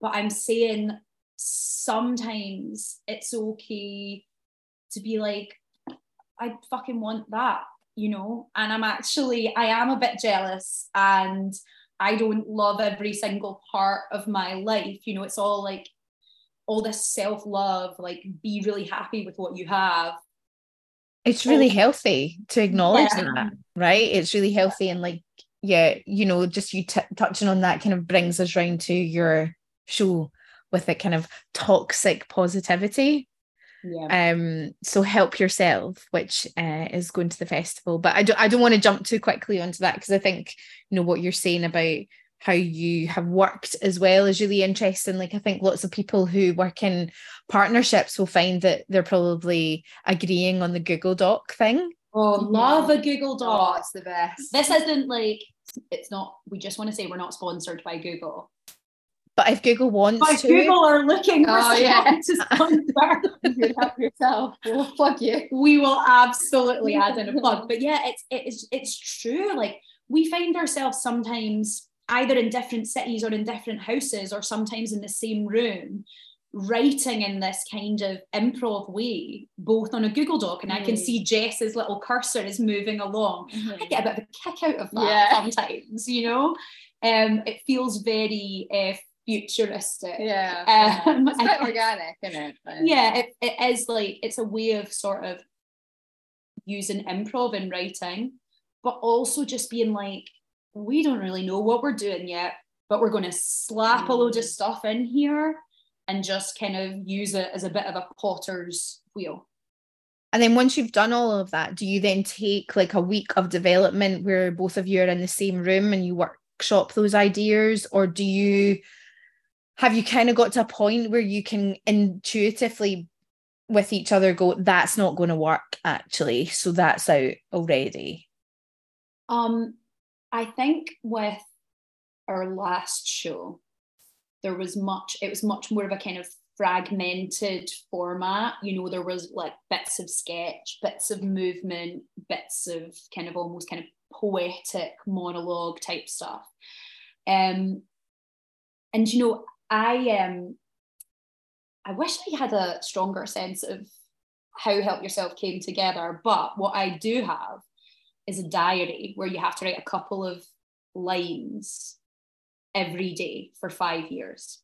but 0.00 0.14
i'm 0.14 0.30
saying 0.30 0.90
sometimes 1.36 3.00
it's 3.06 3.32
okay 3.32 4.24
to 4.90 5.00
be 5.00 5.18
like 5.18 5.54
i 6.40 6.52
fucking 6.70 7.00
want 7.00 7.30
that 7.30 7.62
you 7.96 8.08
know 8.08 8.48
and 8.56 8.72
i'm 8.72 8.84
actually 8.84 9.54
i 9.56 9.66
am 9.66 9.90
a 9.90 9.98
bit 9.98 10.18
jealous 10.20 10.88
and 10.94 11.54
I 12.00 12.14
don't 12.14 12.48
love 12.48 12.80
every 12.80 13.12
single 13.12 13.60
part 13.70 14.02
of 14.12 14.28
my 14.28 14.54
life. 14.54 15.00
You 15.04 15.14
know, 15.14 15.24
it's 15.24 15.38
all 15.38 15.62
like 15.64 15.88
all 16.68 16.82
this 16.82 17.08
self 17.08 17.44
love, 17.44 17.96
like 17.98 18.24
be 18.42 18.62
really 18.64 18.84
happy 18.84 19.26
with 19.26 19.36
what 19.36 19.56
you 19.56 19.66
have. 19.66 20.14
It's 21.24 21.44
really 21.44 21.68
healthy 21.68 22.38
to 22.50 22.62
acknowledge 22.62 23.10
yeah. 23.16 23.30
that, 23.34 23.52
right? 23.74 24.02
It's 24.02 24.32
really 24.32 24.52
healthy. 24.52 24.88
And 24.88 25.02
like, 25.02 25.22
yeah, 25.62 25.96
you 26.06 26.24
know, 26.24 26.46
just 26.46 26.72
you 26.72 26.84
t- 26.84 27.00
touching 27.16 27.48
on 27.48 27.62
that 27.62 27.82
kind 27.82 27.92
of 27.92 28.06
brings 28.06 28.38
us 28.38 28.54
round 28.54 28.82
to 28.82 28.94
your 28.94 29.56
show 29.86 30.30
with 30.70 30.88
a 30.88 30.94
kind 30.94 31.14
of 31.14 31.26
toxic 31.52 32.28
positivity 32.28 33.28
yeah. 33.84 34.32
Um, 34.32 34.74
so 34.82 35.02
help 35.02 35.38
yourself, 35.38 36.06
which 36.10 36.46
uh, 36.56 36.88
is 36.90 37.10
going 37.10 37.28
to 37.28 37.38
the 37.38 37.46
festival. 37.46 37.98
But 37.98 38.16
I 38.16 38.22
don't 38.22 38.38
I 38.38 38.48
don't 38.48 38.60
want 38.60 38.74
to 38.74 38.80
jump 38.80 39.04
too 39.04 39.20
quickly 39.20 39.60
onto 39.60 39.78
that 39.78 39.94
because 39.94 40.10
I 40.10 40.18
think 40.18 40.54
you 40.90 40.96
know 40.96 41.02
what 41.02 41.20
you're 41.20 41.32
saying 41.32 41.64
about 41.64 41.98
how 42.38 42.52
you 42.52 43.08
have 43.08 43.26
worked 43.26 43.76
as 43.82 43.98
well 43.98 44.26
is 44.26 44.40
really 44.40 44.62
interesting. 44.62 45.18
Like 45.18 45.34
I 45.34 45.38
think 45.38 45.62
lots 45.62 45.84
of 45.84 45.90
people 45.90 46.26
who 46.26 46.54
work 46.54 46.82
in 46.82 47.10
partnerships 47.48 48.18
will 48.18 48.26
find 48.26 48.62
that 48.62 48.84
they're 48.88 49.02
probably 49.02 49.84
agreeing 50.06 50.62
on 50.62 50.72
the 50.72 50.80
Google 50.80 51.14
Doc 51.14 51.52
thing. 51.54 51.92
Oh, 52.14 52.34
love 52.34 52.90
a 52.90 52.98
Google 52.98 53.36
Doc. 53.36 53.74
Oh, 53.74 53.78
it's 53.78 53.92
the 53.92 54.00
best. 54.00 54.52
This 54.52 54.70
isn't 54.70 55.08
like 55.08 55.40
it's 55.90 56.10
not. 56.10 56.36
We 56.48 56.58
just 56.58 56.78
want 56.78 56.90
to 56.90 56.96
say 56.96 57.06
we're 57.06 57.16
not 57.16 57.34
sponsored 57.34 57.82
by 57.84 57.98
Google. 57.98 58.50
But 59.36 59.50
if 59.50 59.62
Google 59.62 59.90
wants 59.90 60.18
but 60.18 60.38
to, 60.40 60.48
Google 60.48 60.84
are 60.84 61.06
looking 61.06 61.44
for 61.44 61.52
oh, 61.52 61.72
yeah. 61.74 62.02
to 62.10 62.36
sponsor, 62.36 63.22
you 63.44 63.72
help 63.78 63.96
yourself. 63.96 64.56
We'll 64.64 64.90
plug 64.92 65.20
you. 65.20 65.46
We 65.52 65.78
will 65.78 66.02
absolutely 66.08 66.96
add 66.96 67.18
in 67.18 67.28
a 67.28 67.40
plug. 67.40 67.68
But 67.68 67.80
yeah, 67.80 68.00
it's 68.04 68.24
it's 68.30 68.66
it's 68.72 69.20
true. 69.20 69.56
Like 69.56 69.76
we 70.08 70.28
find 70.28 70.56
ourselves 70.56 71.02
sometimes 71.02 71.88
either 72.08 72.36
in 72.36 72.50
different 72.50 72.86
cities 72.86 73.24
or 73.24 73.32
in 73.32 73.44
different 73.44 73.80
houses, 73.80 74.32
or 74.32 74.42
sometimes 74.42 74.92
in 74.92 75.00
the 75.00 75.08
same 75.08 75.46
room, 75.46 76.04
writing 76.52 77.22
in 77.22 77.40
this 77.40 77.64
kind 77.70 78.00
of 78.00 78.20
improv 78.34 78.90
way, 78.90 79.46
both 79.58 79.92
on 79.92 80.04
a 80.04 80.08
Google 80.08 80.38
Doc, 80.38 80.62
and 80.62 80.72
mm. 80.72 80.76
I 80.76 80.84
can 80.84 80.94
mm. 80.94 80.98
see 80.98 81.24
Jess's 81.24 81.76
little 81.76 82.00
cursor 82.00 82.40
is 82.40 82.58
moving 82.58 83.00
along. 83.00 83.50
Mm-hmm. 83.50 83.82
I 83.82 83.86
get 83.86 84.06
a 84.06 84.08
bit 84.08 84.18
of 84.18 84.24
a 84.24 84.50
kick 84.52 84.62
out 84.68 84.76
of 84.76 84.90
that 84.92 85.04
yeah. 85.04 85.50
sometimes, 85.50 86.08
you 86.08 86.28
know. 86.28 86.56
Um, 87.02 87.42
it 87.46 87.60
feels 87.66 88.02
very 88.02 88.66
uh, 88.72 88.96
futuristic. 89.26 90.16
Yeah. 90.18 91.02
Um, 91.06 91.28
it's 91.28 91.38
quite 91.38 91.60
organic, 91.60 92.16
isn't 92.22 92.42
it? 92.42 92.56
But... 92.64 92.74
Yeah, 92.86 93.16
it, 93.16 93.26
it 93.42 93.70
is 93.72 93.88
like 93.88 94.18
it's 94.22 94.38
a 94.38 94.44
way 94.44 94.72
of 94.72 94.92
sort 94.92 95.24
of 95.24 95.40
using 96.64 97.04
improv 97.04 97.54
in 97.54 97.70
writing, 97.70 98.32
but 98.82 98.98
also 99.02 99.44
just 99.44 99.70
being 99.70 99.92
like, 99.92 100.28
we 100.84 101.02
don't 101.02 101.18
really 101.18 101.44
know 101.44 101.60
what 101.60 101.82
we're 101.82 101.92
doing 101.92 102.28
yet, 102.28 102.54
but 102.88 103.00
we're 103.00 103.10
going 103.10 103.24
to 103.24 103.32
slap 103.32 104.06
mm. 104.06 104.08
a 104.08 104.12
load 104.12 104.36
of 104.36 104.44
mm. 104.44 104.48
stuff 104.48 104.84
in 104.84 105.04
here 105.04 105.56
and 106.06 106.24
just 106.24 106.58
kind 106.58 106.76
of 106.76 107.06
use 107.06 107.34
it 107.34 107.50
as 107.52 107.64
a 107.64 107.70
bit 107.70 107.86
of 107.86 107.94
a 107.94 108.06
potter's 108.20 109.00
wheel. 109.14 109.46
And 110.32 110.42
then 110.42 110.54
once 110.54 110.76
you've 110.76 110.92
done 110.92 111.12
all 111.12 111.32
of 111.32 111.50
that, 111.52 111.74
do 111.74 111.86
you 111.86 112.00
then 112.00 112.22
take 112.22 112.76
like 112.76 112.94
a 112.94 113.00
week 113.00 113.32
of 113.36 113.48
development 113.48 114.24
where 114.24 114.50
both 114.50 114.76
of 114.76 114.86
you 114.86 115.02
are 115.02 115.06
in 115.06 115.20
the 115.20 115.28
same 115.28 115.62
room 115.62 115.92
and 115.92 116.04
you 116.04 116.14
workshop 116.14 116.92
those 116.92 117.14
ideas, 117.14 117.86
or 117.92 118.06
do 118.06 118.24
you 118.24 118.78
have 119.76 119.94
you 119.94 120.02
kind 120.02 120.28
of 120.28 120.34
got 120.34 120.52
to 120.52 120.60
a 120.60 120.64
point 120.64 121.10
where 121.10 121.20
you 121.20 121.42
can 121.42 121.76
intuitively 121.86 123.08
with 123.68 123.92
each 123.92 124.12
other 124.12 124.32
go 124.32 124.54
that's 124.54 124.96
not 124.96 125.16
going 125.16 125.28
to 125.28 125.36
work 125.36 125.76
actually 125.84 126.46
so 126.46 126.72
that's 126.72 127.08
out 127.08 127.34
already 127.52 128.26
um 129.28 129.74
i 130.32 130.44
think 130.44 130.88
with 131.02 131.42
our 132.28 132.54
last 132.54 133.06
show 133.06 133.60
there 134.42 134.54
was 134.54 134.76
much 134.76 135.16
it 135.22 135.30
was 135.30 135.42
much 135.42 135.70
more 135.70 135.84
of 135.84 135.92
a 135.92 135.96
kind 135.96 136.18
of 136.18 136.26
fragmented 136.58 137.70
format. 137.90 138.54
You 138.62 138.76
know 138.76 138.88
there 138.88 139.02
was 139.02 139.30
like 139.32 139.52
bits 139.70 140.00
of 140.00 140.10
sketch 140.10 140.78
bits 140.82 141.10
of 141.10 141.22
movement 141.22 142.02
bits 142.28 142.66
of 142.66 142.94
kind 143.14 143.28
of 143.28 143.36
almost 143.36 143.70
kind 143.70 143.82
of 143.82 143.88
poetic 144.12 144.92
monologue 145.06 145.80
type 145.80 146.08
stuff. 146.08 146.44
Um 147.26 147.82
and 148.92 149.10
you 149.10 149.20
know 149.20 149.44
I 149.70 150.10
um 150.18 150.56
I 151.86 151.92
wish 151.92 152.18
I 152.32 152.36
had 152.36 152.52
a 152.52 152.82
stronger 152.82 153.24
sense 153.24 153.62
of 153.62 153.88
how 154.58 154.82
Help 154.82 155.02
Yourself 155.02 155.36
came 155.36 155.60
together, 155.60 156.20
but 156.24 156.58
what 156.58 156.74
I 156.74 156.98
do 156.98 157.22
have 157.22 157.60
is 158.28 158.38
a 158.38 158.48
diary 158.48 159.14
where 159.16 159.26
you 159.26 159.38
have 159.38 159.56
to 159.56 159.64
write 159.64 159.78
a 159.78 159.90
couple 159.90 160.24
of 160.24 160.44
lines 160.94 161.96
every 162.74 163.14
day 163.14 163.50
for 163.58 163.70
five 163.70 164.10
years. 164.12 164.60